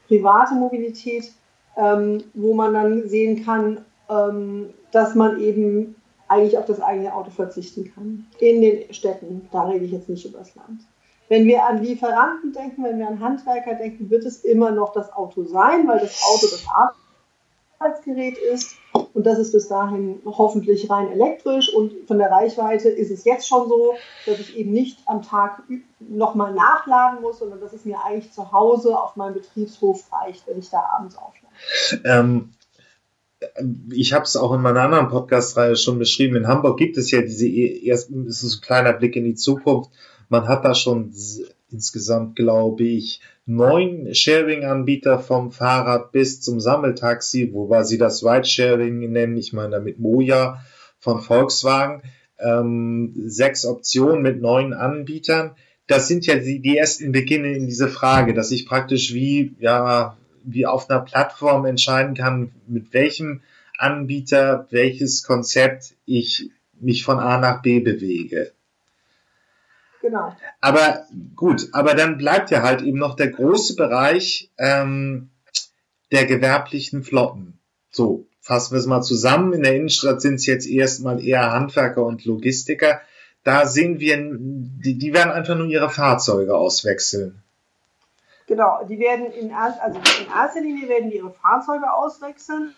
private 0.07 0.55
Mobilität, 0.55 1.33
ähm, 1.77 2.25
wo 2.35 2.55
man 2.55 2.75
dann 2.75 3.09
sehen 3.09 3.45
kann, 3.45 3.85
ähm, 4.09 4.71
dass 4.93 5.15
man 5.15 5.41
eben 5.41 5.95
eigentlich 6.29 6.59
auf 6.59 6.65
das 6.65 6.81
eigene 6.81 7.15
Auto 7.15 7.31
verzichten 7.31 7.93
kann. 7.95 8.27
In 8.39 8.61
den 8.61 8.93
Städten, 8.93 9.49
da 9.53 9.65
rede 9.65 9.85
ich 9.85 9.93
jetzt 9.93 10.09
nicht 10.09 10.25
über 10.27 10.39
das 10.39 10.55
Land. 10.55 10.81
Wenn 11.29 11.47
wir 11.47 11.65
an 11.65 11.83
Lieferanten 11.83 12.53
denken, 12.53 12.85
wenn 12.85 12.99
wir 12.99 13.09
an 13.09 13.21
Handwerker 13.21 13.75
denken, 13.75 14.11
wird 14.11 14.25
es 14.25 14.45
immer 14.45 14.71
noch 14.71 14.93
das 14.93 15.13
Auto 15.13 15.45
sein, 15.45 15.87
weil 15.89 15.99
das 15.99 16.23
Auto 16.23 16.47
das 16.47 16.65
Arbeitsgerät 17.79 18.37
ist. 18.39 18.77
Und 19.13 19.25
das 19.25 19.39
ist 19.39 19.53
bis 19.53 19.69
dahin 19.69 20.21
hoffentlich 20.25 20.91
rein 20.91 21.11
elektrisch. 21.11 21.73
Und 21.73 21.93
von 22.07 22.19
der 22.19 22.31
Reichweite 22.31 22.89
ist 22.89 23.11
es 23.11 23.25
jetzt 23.25 23.49
schon 23.49 23.69
so, 23.69 23.95
dass 24.27 24.39
ich 24.39 24.57
eben 24.57 24.73
nicht 24.73 24.99
am 25.07 25.23
Tag 25.23 25.63
nochmal 26.01 26.55
nachladen 26.55 27.23
muss, 27.23 27.39
sondern 27.39 27.61
dass 27.61 27.73
es 27.73 27.85
mir 27.85 27.99
eigentlich 28.05 28.33
zu 28.33 28.53
Hause 28.53 28.99
auf 28.99 29.17
meinem 29.17 29.35
Betriebshof 29.35 30.05
reicht, 30.13 30.47
wenn 30.47 30.59
ich 30.59 30.71
da 30.71 30.85
abends 30.97 31.17
auflade. 31.17 32.03
Ähm, 32.05 32.51
ich 33.91 34.13
habe 34.13 34.25
es 34.25 34.37
auch 34.37 34.53
in 34.53 34.63
meiner 34.63 34.83
anderen 34.83 35.09
Podcast-Reihe 35.09 35.77
schon 35.77 35.99
beschrieben. 35.99 36.37
In 36.37 36.49
Hamburg 36.49 36.79
gibt 36.79 36.97
es 36.97 37.11
ja 37.11 37.21
diese 37.21 37.49
ersten, 37.49 38.27
es 38.27 38.43
ist 38.43 38.59
ein 38.59 38.63
kleiner 38.63 38.93
Blick 38.93 39.17
in 39.17 39.25
die 39.25 39.35
Zukunft. 39.35 39.91
Man 40.29 40.49
hat 40.49 40.65
da 40.65 40.75
schon 40.75 41.13
insgesamt, 41.71 42.37
glaube 42.37 42.85
ich, 42.85 43.21
neun 43.47 44.13
Sharing-Anbieter 44.13 45.21
vom 45.21 45.53
Fahrrad 45.53 46.13
bis 46.13 46.41
zum 46.43 46.61
Sammeltaxi, 46.61 47.53
wobei 47.53 47.85
sie 47.85 47.97
das 47.97 48.25
Ride-Sharing 48.25 48.99
nennen. 49.11 49.37
Ich 49.37 49.53
meine 49.53 49.71
damit 49.71 49.99
Moja 49.99 50.61
von 50.99 51.21
Volkswagen. 51.21 52.03
Ähm, 52.39 53.15
sechs 53.27 53.65
Optionen 53.65 54.21
mit 54.21 54.43
neun 54.43 54.75
Anbietern. 54.75 55.53
Das 55.87 56.09
sind 56.09 56.27
ja 56.27 56.35
die, 56.37 56.61
die 56.61 56.77
ersten 56.77 57.13
Beginne 57.13 57.53
in 57.57 57.67
diese 57.67 57.89
Frage, 57.89 58.35
dass 58.35 58.51
ich 58.51 58.67
praktisch 58.67 59.15
wie, 59.15 59.55
ja, 59.61 60.17
wie 60.45 60.67
auf 60.67 60.91
einer 60.91 61.01
Plattform 61.01 61.65
entscheiden 61.65 62.15
kann, 62.15 62.51
mit 62.67 62.93
welchem 62.93 63.41
Anbieter, 63.79 64.67
welches 64.71 65.23
Konzept 65.23 65.95
ich 66.05 66.51
mich 66.79 67.05
von 67.05 67.19
A 67.21 67.39
nach 67.39 67.63
B 67.63 67.81
bewege. 67.81 68.53
Genau. 70.07 70.37
Aber 70.61 71.05
gut, 71.35 71.71
aber 71.73 71.95
dann 71.95 72.17
bleibt 72.17 72.53
ja 72.53 72.63
halt 72.63 72.81
eben 72.81 72.99
noch 72.99 73.17
der 73.17 73.27
große 73.27 73.75
Bereich 73.75 74.53
ähm, 74.57 75.31
der 76.13 76.27
gewerblichen 76.27 77.03
Flotten. 77.03 77.59
So, 77.91 78.29
fassen 78.41 78.75
wir 78.75 78.79
es 78.79 78.87
mal 78.87 79.03
zusammen. 79.03 79.53
In 79.53 79.65
der 79.65 79.75
Innenstadt 79.75 80.21
sind 80.21 80.35
es 80.35 80.47
jetzt 80.47 80.69
erstmal 80.69 81.21
eher 81.25 81.51
Handwerker 81.51 82.05
und 82.05 82.25
Logistiker. 82.25 83.01
Da 83.43 83.67
sehen 83.67 83.99
wir, 83.99 84.17
die, 84.17 84.97
die 84.97 85.13
werden 85.13 85.33
einfach 85.33 85.57
nur 85.57 85.67
ihre 85.67 85.91
Fahrzeuge 85.91 86.55
auswechseln. 86.55 87.43
Genau, 88.47 88.87
die 88.89 89.01
werden 89.01 89.27
in, 89.33 89.53
also 89.53 89.99
in 89.99 90.33
erster 90.33 90.61
Linie 90.61 90.89
werden 90.89 91.11
die 91.11 91.17
ihre 91.17 91.33
Fahrzeuge 91.33 91.93
auswechseln 91.93 92.77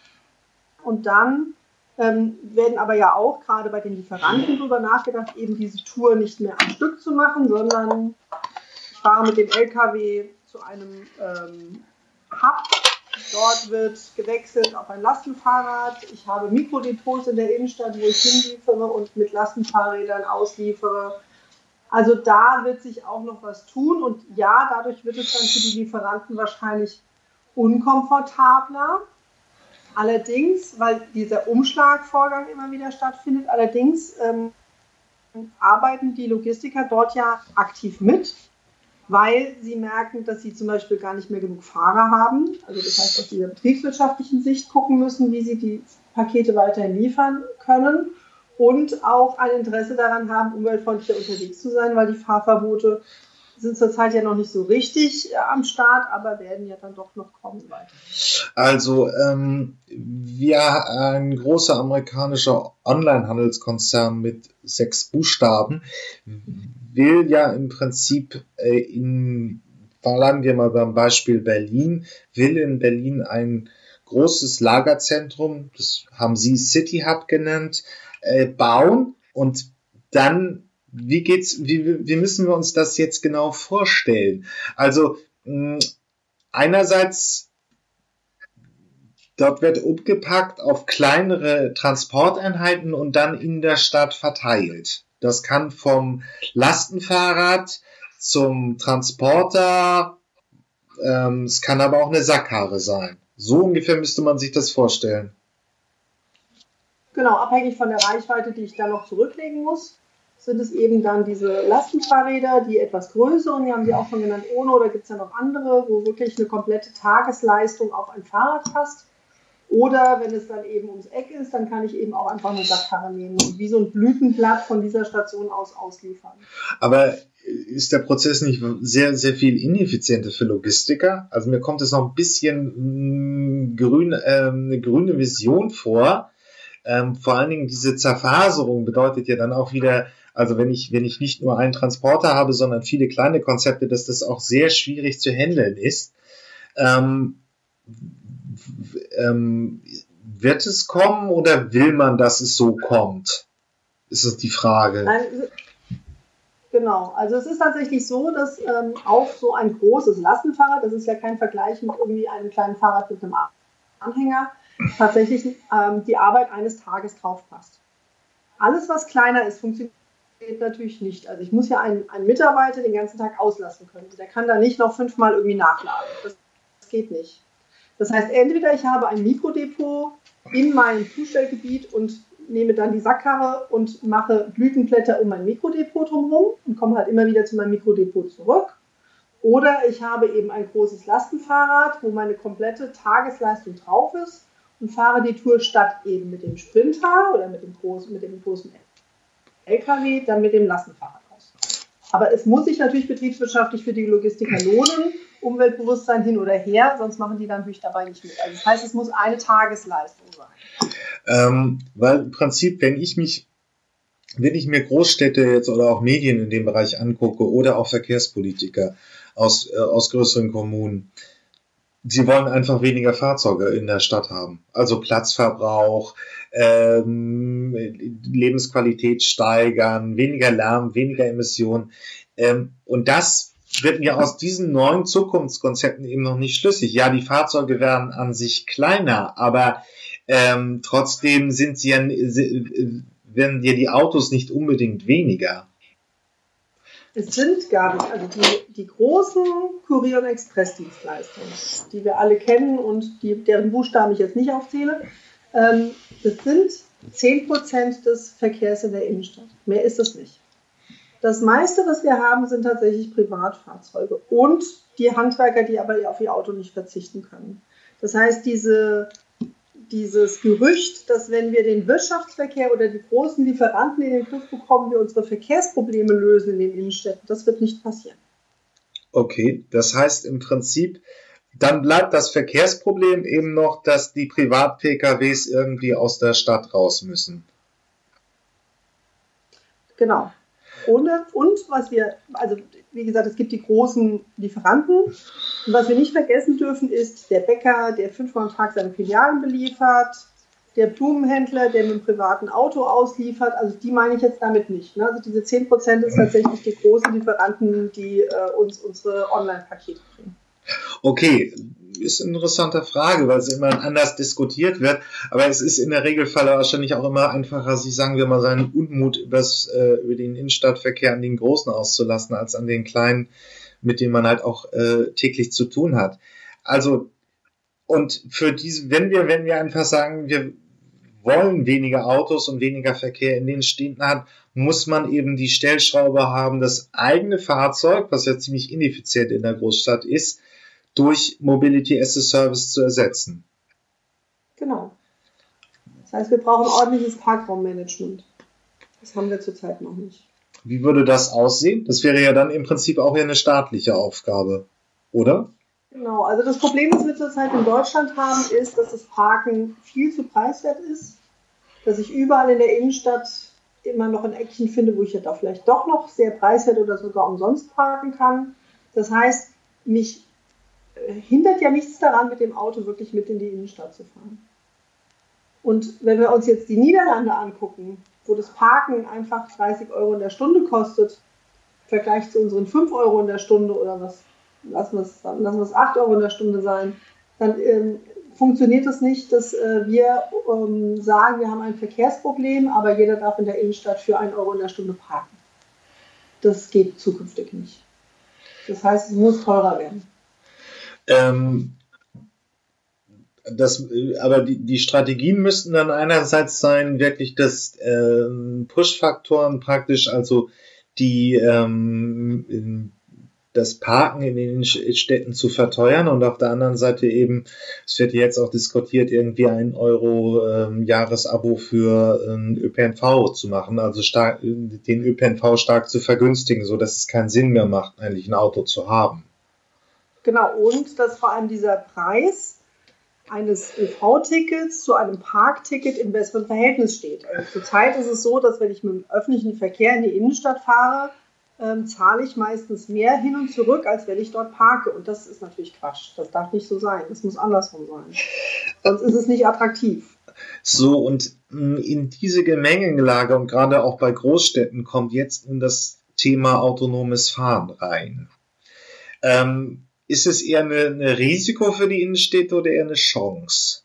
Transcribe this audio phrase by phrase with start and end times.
[0.82, 1.52] und dann
[1.98, 6.40] ähm, werden aber ja auch gerade bei den Lieferanten darüber nachgedacht, eben diese Tour nicht
[6.40, 8.14] mehr am Stück zu machen, sondern
[8.92, 11.84] ich fahre mit dem LKW zu einem ähm,
[12.32, 12.62] Hub.
[13.32, 16.04] Dort wird gewechselt auf ein Lastenfahrrad.
[16.12, 21.20] Ich habe Mikrodepots in der Innenstadt, wo ich hinliefere und mit Lastenfahrrädern ausliefere.
[21.90, 25.58] Also da wird sich auch noch was tun und ja, dadurch wird es dann für
[25.58, 27.02] die Lieferanten wahrscheinlich
[27.54, 29.00] unkomfortabler.
[29.98, 34.52] Allerdings, weil dieser Umschlagvorgang immer wieder stattfindet, allerdings ähm,
[35.58, 38.32] arbeiten die Logistiker dort ja aktiv mit,
[39.08, 42.56] weil sie merken, dass sie zum Beispiel gar nicht mehr genug Fahrer haben.
[42.68, 45.82] Also das heißt, aus dieser betriebswirtschaftlichen Sicht gucken müssen, wie sie die
[46.14, 48.12] Pakete weiterhin liefern können
[48.56, 53.02] und auch ein Interesse daran haben, umweltfreundlicher unterwegs zu sein, weil die Fahrverbote
[53.60, 57.14] sind zurzeit ja noch nicht so richtig äh, am Start, aber werden ja dann doch
[57.16, 57.62] noch kommen.
[58.54, 65.82] Also ähm, wir ein großer amerikanischer Online-Handelskonzern mit sechs Buchstaben
[66.24, 69.62] will ja im Prinzip äh, in
[70.00, 73.68] bleiben wir mal beim Beispiel Berlin, will in Berlin ein
[74.06, 77.84] großes Lagerzentrum, das haben sie City Hub genannt,
[78.22, 79.72] äh, bauen und
[80.10, 84.46] dann wie geht's, wie, wie müssen wir uns das jetzt genau vorstellen?
[84.76, 85.78] Also mh,
[86.52, 87.50] einerseits
[89.36, 95.04] dort wird umgepackt auf kleinere Transporteinheiten und dann in der Stadt verteilt.
[95.20, 96.22] Das kann vom
[96.54, 97.80] Lastenfahrrad
[98.18, 100.18] zum Transporter,
[101.02, 103.16] ähm, es kann aber auch eine Sackkarre sein.
[103.36, 105.32] So ungefähr müsste man sich das vorstellen.
[107.14, 109.98] Genau, abhängig von der Reichweite, die ich da noch zurücklegen muss,
[110.38, 114.44] sind es eben dann diese Lastenfahrräder, die etwas größeren, die haben Sie auch schon genannt,
[114.54, 118.72] ohne, oder gibt es ja noch andere, wo wirklich eine komplette Tagesleistung auf ein Fahrrad
[118.72, 119.06] passt.
[119.68, 122.64] Oder wenn es dann eben ums Eck ist, dann kann ich eben auch einfach eine
[122.64, 126.32] Sackkarre nehmen und wie so ein Blütenblatt von dieser Station aus ausliefern.
[126.80, 127.14] Aber
[127.66, 131.28] ist der Prozess nicht sehr, sehr viel ineffizienter für Logistiker?
[131.30, 136.30] Also mir kommt es noch ein bisschen mh, mm, grün, äh, eine grüne Vision vor.
[136.86, 140.06] Ähm, vor allen Dingen diese Zerfaserung bedeutet ja dann auch wieder,
[140.38, 144.06] also wenn ich, wenn ich nicht nur einen Transporter habe, sondern viele kleine Konzepte, dass
[144.06, 146.14] das auch sehr schwierig zu handeln ist.
[146.76, 147.40] Ähm,
[149.16, 149.82] ähm,
[150.22, 153.48] wird es kommen oder will man, dass es so kommt?
[154.10, 155.06] Ist es die Frage.
[156.70, 157.14] Genau.
[157.16, 161.16] Also es ist tatsächlich so, dass ähm, auf so ein großes Lastenfahrrad, das ist ja
[161.16, 163.34] kein Vergleich mit irgendwie einem kleinen Fahrrad mit einem
[163.98, 164.52] Anhänger,
[164.98, 167.80] tatsächlich ähm, die Arbeit eines Tages drauf passt.
[168.60, 169.97] Alles, was kleiner ist, funktioniert
[170.58, 171.28] natürlich nicht.
[171.28, 174.08] Also ich muss ja einen, einen Mitarbeiter den ganzen Tag auslassen können.
[174.16, 176.08] Der kann da nicht noch fünfmal irgendwie nachladen.
[176.22, 176.36] Das,
[176.80, 177.42] das geht nicht.
[177.98, 180.12] Das heißt, entweder ich habe ein Mikrodepot
[180.52, 186.54] in meinem Zustellgebiet und nehme dann die Sackkarre und mache Blütenblätter um mein Mikrodepot drumherum
[186.66, 188.74] und komme halt immer wieder zu meinem Mikrodepot zurück.
[189.42, 194.46] Oder ich habe eben ein großes Lastenfahrrad, wo meine komplette Tagesleistung drauf ist
[194.80, 198.42] und fahre die Tour statt eben mit dem Sprinter oder mit dem großen, mit dem
[198.42, 198.72] großen
[199.68, 201.52] LKW, dann mit dem Lastenfahrrad aus.
[202.10, 207.18] Aber es muss sich natürlich betriebswirtschaftlich für die Logistiker lohnen, Umweltbewusstsein hin oder her, sonst
[207.18, 208.34] machen die dann natürlich dabei nicht mit.
[208.40, 210.90] Also das heißt, es muss eine Tagesleistung sein.
[211.26, 213.46] Ähm, weil im Prinzip, wenn ich mich,
[214.36, 218.96] wenn ich mir Großstädte jetzt oder auch Medien in dem Bereich angucke oder auch Verkehrspolitiker
[219.34, 221.12] aus, äh, aus größeren Kommunen,
[222.08, 224.64] sie wollen einfach weniger Fahrzeuge in der Stadt haben.
[224.72, 226.14] Also Platzverbrauch,
[226.52, 227.74] ähm,
[228.24, 231.92] Lebensqualität steigern, weniger Lärm, weniger Emissionen.
[232.36, 236.92] Ähm, und das wird mir aus diesen neuen Zukunftskonzepten eben noch nicht schlüssig.
[236.92, 239.82] Ja, die Fahrzeuge werden an sich kleiner, aber
[240.26, 241.98] ähm, trotzdem sind sie ja,
[243.24, 245.68] werden dir die Autos nicht unbedingt weniger.
[247.14, 249.44] Es sind gar nicht, also die, die großen
[249.86, 251.50] Kurier- und Expressdienstleistungen,
[251.92, 255.02] die wir alle kennen und die, deren Buchstaben ich jetzt nicht aufzähle,
[255.54, 255.90] ähm,
[256.22, 256.70] das sind
[257.12, 259.48] 10% des Verkehrs in der Innenstadt.
[259.66, 260.40] Mehr ist es nicht.
[261.20, 264.64] Das meiste, was wir haben, sind tatsächlich Privatfahrzeuge und
[264.98, 267.62] die Handwerker, die aber auf ihr Auto nicht verzichten können.
[268.00, 269.08] Das heißt, diese
[269.90, 274.90] dieses Gerücht, dass wenn wir den Wirtschaftsverkehr oder die großen Lieferanten in den Griff bekommen,
[274.90, 277.22] wir unsere Verkehrsprobleme lösen in den Innenstädten.
[277.26, 278.18] Das wird nicht passieren.
[279.12, 281.00] Okay, das heißt im Prinzip,
[281.58, 287.44] dann bleibt das Verkehrsproblem eben noch, dass die Privat-PKWs irgendwie aus der Stadt raus müssen.
[289.96, 290.32] Genau.
[290.86, 292.56] Und, und was wir, also
[292.92, 295.14] wie gesagt, es gibt die großen Lieferanten.
[295.68, 299.42] Und was wir nicht vergessen dürfen, ist der Bäcker, der fünfmal am Tag seine Filialen
[299.42, 300.16] beliefert,
[300.76, 303.52] der Blumenhändler, der mit einem privaten Auto ausliefert.
[303.54, 304.96] Also die meine ich jetzt damit nicht.
[304.96, 305.06] Ne?
[305.06, 310.36] Also diese 10% ist tatsächlich die großen Lieferanten, die äh, uns unsere Online-Pakete bringen.
[311.02, 311.54] Okay,
[312.00, 315.00] ist eine interessante Frage, weil sie immer anders diskutiert wird.
[315.30, 318.72] Aber es ist in der Regelfall wahrscheinlich auch immer einfacher, sich, sagen wir mal, seinen
[318.72, 323.28] Unmut übers, äh, über den Innenstadtverkehr an den Großen auszulassen, als an den Kleinen,
[323.80, 326.18] mit denen man halt auch äh, täglich zu tun hat.
[326.64, 327.10] Also
[327.88, 330.52] und für diese, wenn wir, wenn wir einfach sagen, wir
[331.22, 336.28] wollen weniger Autos und weniger Verkehr in den Städten haben, muss man eben die Stellschraube
[336.28, 340.40] haben, das eigene Fahrzeug, was ja ziemlich ineffizient in der Großstadt ist,
[340.94, 343.44] durch Mobility as a Service zu ersetzen.
[344.56, 344.94] Genau.
[346.02, 348.22] Das heißt, wir brauchen ordentliches Parkraummanagement.
[349.00, 350.27] Das haben wir zurzeit noch nicht.
[350.64, 351.84] Wie würde das aussehen?
[351.84, 354.66] Das wäre ja dann im Prinzip auch eine staatliche Aufgabe,
[355.12, 355.50] oder?
[355.90, 360.14] Genau, also das Problem, das wir zurzeit in Deutschland haben, ist, dass das Parken viel
[360.14, 361.16] zu preiswert ist,
[361.84, 363.28] dass ich überall in der Innenstadt
[363.84, 366.98] immer noch ein Eckchen finde, wo ich ja da vielleicht doch noch sehr preiswert oder
[366.98, 368.54] sogar umsonst parken kann.
[368.94, 369.50] Das heißt,
[369.84, 370.26] mich
[370.94, 374.46] äh, hindert ja nichts daran, mit dem Auto wirklich mit in die Innenstadt zu fahren.
[375.62, 380.20] Und wenn wir uns jetzt die Niederlande angucken, wo das Parken einfach 30 Euro in
[380.20, 384.22] der Stunde kostet, im Vergleich zu unseren 5 Euro in der Stunde oder was,
[384.62, 386.94] lassen wir es, lassen wir es 8 Euro in der Stunde sein,
[387.38, 388.00] dann ähm,
[388.34, 393.16] funktioniert es das nicht, dass äh, wir ähm, sagen, wir haben ein Verkehrsproblem, aber jeder
[393.16, 395.36] darf in der Innenstadt für 1 Euro in der Stunde parken.
[396.40, 397.82] Das geht zukünftig nicht.
[398.68, 400.06] Das heißt, es muss teurer werden.
[401.06, 401.72] Ähm,
[403.56, 403.86] das,
[404.20, 408.28] aber die, die Strategien müssten dann einerseits sein, wirklich das äh,
[408.68, 410.50] Push-Faktoren praktisch, also
[410.98, 412.92] die ähm,
[413.58, 417.44] das Parken in den Städten zu verteuern und auf der anderen Seite eben,
[417.86, 423.78] es wird jetzt auch diskutiert, irgendwie ein Euro ähm, Jahresabo für ähm, ÖPNV zu machen,
[423.78, 428.28] also stark, den ÖPNV stark zu vergünstigen, so dass es keinen Sinn mehr macht, eigentlich
[428.28, 429.24] ein Auto zu haben.
[430.22, 432.57] Genau, und dass vor allem dieser Preis
[433.30, 437.26] eines ÖV-Tickets zu einem Parkticket im besseren Verhältnis steht.
[437.26, 440.60] Also zurzeit ist es so, dass wenn ich mit dem öffentlichen Verkehr in die Innenstadt
[440.64, 441.10] fahre,
[441.60, 444.90] ähm, zahle ich meistens mehr hin und zurück, als wenn ich dort parke.
[444.90, 446.10] Und das ist natürlich Quatsch.
[446.16, 447.02] Das darf nicht so sein.
[447.08, 448.14] Das muss andersrum sein.
[448.84, 450.16] Sonst ist es nicht attraktiv.
[450.62, 456.04] So, und hm, in diese Gemengelage und gerade auch bei Großstädten kommt jetzt nun das
[456.16, 458.28] Thema autonomes Fahren rein.
[459.22, 463.82] Ähm, ist es eher ein Risiko für die Innenstädte oder eher eine Chance?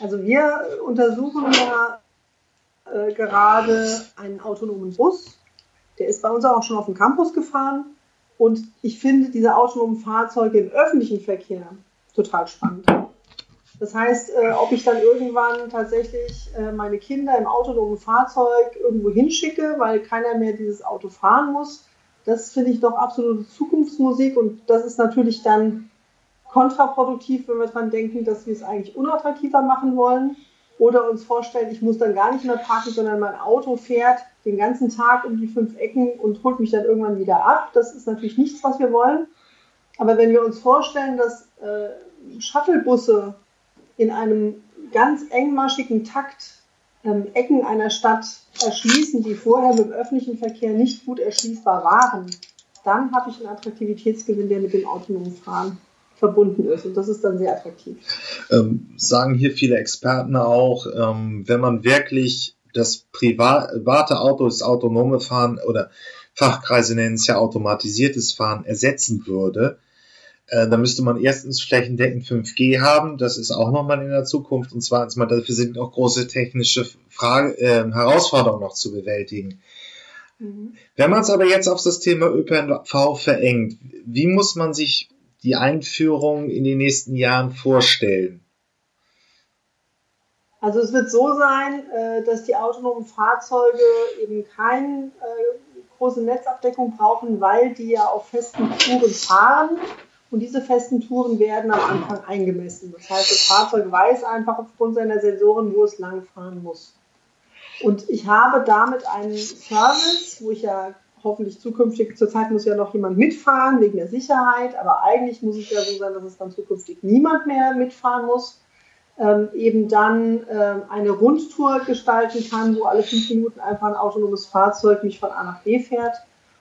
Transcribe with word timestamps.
Also 0.00 0.22
wir 0.22 0.78
untersuchen 0.84 1.52
ja 1.52 2.00
äh, 2.92 3.12
gerade 3.12 4.02
einen 4.16 4.40
autonomen 4.40 4.94
Bus. 4.94 5.38
Der 5.98 6.08
ist 6.08 6.22
bei 6.22 6.30
uns 6.30 6.44
auch 6.44 6.62
schon 6.62 6.76
auf 6.76 6.86
dem 6.86 6.94
Campus 6.94 7.32
gefahren. 7.32 7.96
Und 8.38 8.60
ich 8.82 8.98
finde 8.98 9.30
diese 9.30 9.56
autonomen 9.56 9.96
Fahrzeuge 9.96 10.58
im 10.58 10.70
öffentlichen 10.70 11.20
Verkehr 11.20 11.68
total 12.14 12.48
spannend. 12.48 12.86
Das 13.80 13.94
heißt, 13.94 14.30
äh, 14.30 14.52
ob 14.52 14.72
ich 14.72 14.84
dann 14.84 15.00
irgendwann 15.00 15.68
tatsächlich 15.68 16.48
äh, 16.56 16.72
meine 16.72 16.98
Kinder 16.98 17.36
im 17.36 17.46
autonomen 17.46 17.98
Fahrzeug 17.98 18.76
irgendwo 18.80 19.10
hinschicke, 19.10 19.74
weil 19.78 20.00
keiner 20.00 20.36
mehr 20.36 20.52
dieses 20.52 20.84
Auto 20.84 21.08
fahren 21.08 21.52
muss, 21.52 21.84
das 22.24 22.52
finde 22.52 22.70
ich 22.70 22.80
doch 22.80 22.94
absolute 22.94 23.48
Zukunftsmusik 23.48 24.36
und 24.36 24.62
das 24.68 24.84
ist 24.84 24.98
natürlich 24.98 25.42
dann 25.42 25.90
kontraproduktiv, 26.50 27.48
wenn 27.48 27.58
wir 27.58 27.66
daran 27.66 27.90
denken, 27.90 28.24
dass 28.24 28.46
wir 28.46 28.54
es 28.54 28.62
eigentlich 28.62 28.96
unattraktiver 28.96 29.62
machen 29.62 29.96
wollen 29.96 30.36
oder 30.78 31.10
uns 31.10 31.24
vorstellen, 31.24 31.70
ich 31.70 31.82
muss 31.82 31.98
dann 31.98 32.14
gar 32.14 32.32
nicht 32.32 32.44
mehr 32.44 32.56
parken, 32.56 32.90
sondern 32.90 33.20
mein 33.20 33.38
Auto 33.38 33.76
fährt 33.76 34.20
den 34.44 34.56
ganzen 34.56 34.88
Tag 34.88 35.24
um 35.24 35.40
die 35.40 35.46
fünf 35.46 35.76
Ecken 35.78 36.12
und 36.12 36.42
holt 36.44 36.60
mich 36.60 36.70
dann 36.70 36.84
irgendwann 36.84 37.18
wieder 37.18 37.44
ab. 37.44 37.70
Das 37.74 37.94
ist 37.94 38.06
natürlich 38.06 38.38
nichts, 38.38 38.62
was 38.62 38.78
wir 38.78 38.92
wollen. 38.92 39.26
Aber 39.98 40.16
wenn 40.18 40.30
wir 40.30 40.44
uns 40.44 40.58
vorstellen, 40.58 41.16
dass 41.16 41.48
äh, 41.60 42.40
Shuttlebusse 42.40 43.34
in 43.96 44.10
einem 44.10 44.62
ganz 44.92 45.24
engmaschigen 45.30 46.04
Takt 46.04 46.63
ähm, 47.04 47.26
Ecken 47.34 47.64
einer 47.64 47.90
Stadt 47.90 48.24
erschließen, 48.64 49.22
die 49.22 49.34
vorher 49.34 49.74
mit 49.74 49.86
dem 49.86 49.92
öffentlichen 49.92 50.38
Verkehr 50.38 50.72
nicht 50.72 51.04
gut 51.04 51.20
erschließbar 51.20 51.84
waren, 51.84 52.26
dann 52.84 53.12
habe 53.12 53.30
ich 53.30 53.38
einen 53.38 53.48
Attraktivitätsgewinn, 53.48 54.48
der 54.48 54.60
mit 54.60 54.72
dem 54.72 54.86
autonomen 54.86 55.34
Fahren 55.34 55.78
verbunden 56.16 56.68
ist. 56.68 56.86
Und 56.86 56.96
das 56.96 57.08
ist 57.08 57.24
dann 57.24 57.38
sehr 57.38 57.56
attraktiv. 57.56 57.96
Ähm, 58.50 58.88
sagen 58.96 59.34
hier 59.34 59.52
viele 59.52 59.76
Experten 59.76 60.36
auch, 60.36 60.86
ähm, 60.86 61.44
wenn 61.46 61.60
man 61.60 61.84
wirklich 61.84 62.56
das 62.72 63.06
private 63.12 64.20
Auto, 64.20 64.46
das 64.46 64.62
autonome 64.62 65.20
Fahren 65.20 65.60
oder 65.66 65.90
Fachkreise 66.34 66.96
nennen 66.96 67.14
es 67.14 67.26
ja 67.26 67.36
automatisiertes 67.36 68.32
Fahren 68.32 68.64
ersetzen 68.64 69.26
würde, 69.26 69.78
äh, 70.46 70.68
da 70.68 70.76
müsste 70.76 71.02
man 71.02 71.20
erstens 71.20 71.62
flächendeckend 71.62 72.24
5G 72.24 72.80
haben, 72.80 73.16
das 73.16 73.38
ist 73.38 73.50
auch 73.50 73.70
nochmal 73.70 74.02
in 74.02 74.10
der 74.10 74.24
Zukunft. 74.24 74.72
Und 74.72 74.82
zweitens 74.82 75.16
mal, 75.16 75.26
dafür 75.26 75.54
sind 75.54 75.78
auch 75.78 75.92
große 75.92 76.26
technische 76.28 76.86
Frage, 77.08 77.58
äh, 77.58 77.90
Herausforderungen 77.90 78.60
noch 78.60 78.74
zu 78.74 78.92
bewältigen. 78.92 79.62
Mhm. 80.38 80.74
Wenn 80.96 81.10
man 81.10 81.22
es 81.22 81.30
aber 81.30 81.46
jetzt 81.46 81.68
auf 81.68 81.82
das 81.82 82.00
Thema 82.00 82.26
ÖPNV 82.26 83.18
verengt, 83.18 83.78
wie 84.04 84.26
muss 84.26 84.54
man 84.54 84.74
sich 84.74 85.08
die 85.42 85.56
Einführung 85.56 86.50
in 86.50 86.64
den 86.64 86.78
nächsten 86.78 87.14
Jahren 87.14 87.52
vorstellen? 87.52 88.40
Also 90.60 90.80
es 90.80 90.92
wird 90.92 91.10
so 91.10 91.34
sein, 91.34 91.84
äh, 91.90 92.24
dass 92.24 92.44
die 92.44 92.56
autonomen 92.56 93.04
Fahrzeuge 93.04 93.78
eben 94.22 94.44
keine 94.56 95.10
äh, 95.20 95.58
große 95.98 96.22
Netzabdeckung 96.22 96.96
brauchen, 96.96 97.40
weil 97.40 97.74
die 97.74 97.90
ja 97.90 98.06
auf 98.06 98.28
festen 98.28 98.70
Touren 98.78 99.10
fahren 99.10 99.78
und 100.34 100.40
diese 100.40 100.60
festen 100.60 101.00
Touren 101.00 101.38
werden 101.38 101.70
am 101.70 101.78
Anfang 101.78 102.24
eingemessen. 102.26 102.92
Das 102.92 103.08
heißt, 103.08 103.30
das 103.30 103.42
Fahrzeug 103.42 103.92
weiß 103.92 104.24
einfach 104.24 104.58
aufgrund 104.58 104.96
seiner 104.96 105.20
Sensoren, 105.20 105.72
wo 105.72 105.84
es 105.84 106.00
lang 106.00 106.24
fahren 106.34 106.60
muss. 106.60 106.92
Und 107.84 108.10
ich 108.10 108.26
habe 108.26 108.64
damit 108.66 109.08
einen 109.08 109.36
Service, 109.36 110.38
wo 110.40 110.50
ich 110.50 110.62
ja 110.62 110.92
hoffentlich 111.22 111.60
zukünftig, 111.60 112.18
zurzeit 112.18 112.50
muss 112.50 112.64
ja 112.64 112.74
noch 112.74 112.92
jemand 112.94 113.16
mitfahren 113.16 113.80
wegen 113.80 113.96
der 113.96 114.08
Sicherheit, 114.08 114.76
aber 114.76 115.04
eigentlich 115.04 115.40
muss 115.42 115.56
es 115.56 115.70
ja 115.70 115.80
so 115.82 115.98
sein, 115.98 116.12
dass 116.14 116.24
es 116.24 116.36
dann 116.36 116.50
zukünftig 116.50 116.98
niemand 117.02 117.46
mehr 117.46 117.72
mitfahren 117.76 118.26
muss, 118.26 118.60
ähm, 119.20 119.50
eben 119.54 119.88
dann 119.88 120.44
ähm, 120.50 120.82
eine 120.90 121.12
Rundtour 121.12 121.82
gestalten 121.86 122.44
kann, 122.50 122.76
wo 122.76 122.86
alle 122.86 123.04
fünf 123.04 123.30
Minuten 123.30 123.60
einfach 123.60 123.86
ein 123.86 123.94
autonomes 123.94 124.46
Fahrzeug 124.46 125.04
mich 125.04 125.20
von 125.20 125.30
A 125.30 125.44
nach 125.44 125.60
B 125.60 125.78
fährt. 125.78 126.16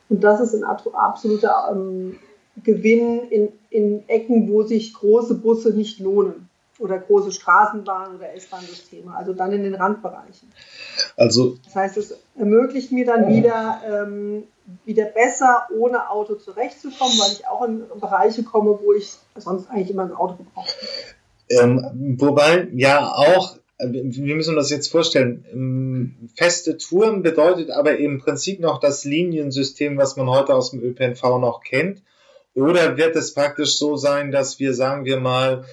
Und 0.09 0.23
das 0.23 0.39
ist 0.41 0.53
ein 0.53 0.63
absoluter 0.63 1.69
ähm, 1.71 2.19
Gewinn 2.63 3.21
in, 3.29 3.49
in 3.69 4.07
Ecken, 4.07 4.51
wo 4.51 4.63
sich 4.63 4.93
große 4.93 5.35
Busse 5.35 5.73
nicht 5.73 5.99
lohnen 5.99 6.49
oder 6.79 6.97
große 6.97 7.29
Straßenbahn- 7.29 8.15
oder 8.15 8.33
S-Bahn-Systeme, 8.33 9.15
also 9.15 9.33
dann 9.33 9.51
in 9.53 9.63
den 9.63 9.75
Randbereichen. 9.75 10.51
Also 11.15 11.57
das 11.63 11.75
heißt, 11.75 11.97
es 11.97 12.17
ermöglicht 12.37 12.91
mir 12.91 13.05
dann 13.05 13.27
wieder, 13.29 13.81
ähm, 13.87 14.43
wieder 14.85 15.05
besser 15.05 15.67
ohne 15.77 16.09
Auto 16.09 16.35
zurechtzukommen, 16.35 17.13
weil 17.19 17.31
ich 17.31 17.47
auch 17.47 17.63
in 17.65 17.83
Bereiche 17.99 18.43
komme, 18.43 18.79
wo 18.83 18.93
ich 18.93 19.13
sonst 19.35 19.69
eigentlich 19.69 19.91
immer 19.91 20.03
ein 20.03 20.13
Auto 20.13 20.35
gebraucht 20.35 20.75
Ähm, 21.49 22.17
wobei 22.17 22.67
ja 22.73 23.13
auch, 23.13 23.57
wir 23.77 24.35
müssen 24.35 24.57
uns 24.57 24.69
das 24.69 24.71
jetzt 24.71 24.91
vorstellen, 24.91 25.45
ähm, 25.53 26.29
feste 26.35 26.77
Touren 26.77 27.21
bedeutet 27.21 27.69
aber 27.69 27.97
im 27.97 28.19
Prinzip 28.19 28.59
noch 28.59 28.79
das 28.79 29.03
Liniensystem, 29.03 29.97
was 29.97 30.15
man 30.15 30.29
heute 30.29 30.55
aus 30.55 30.71
dem 30.71 30.81
ÖPNV 30.81 31.21
noch 31.39 31.61
kennt 31.63 32.01
oder 32.55 32.97
wird 32.97 33.15
es 33.15 33.33
praktisch 33.33 33.77
so 33.77 33.95
sein, 33.95 34.31
dass 34.31 34.59
wir, 34.59 34.73
sagen 34.73 35.05
wir 35.05 35.19
mal, 35.19 35.65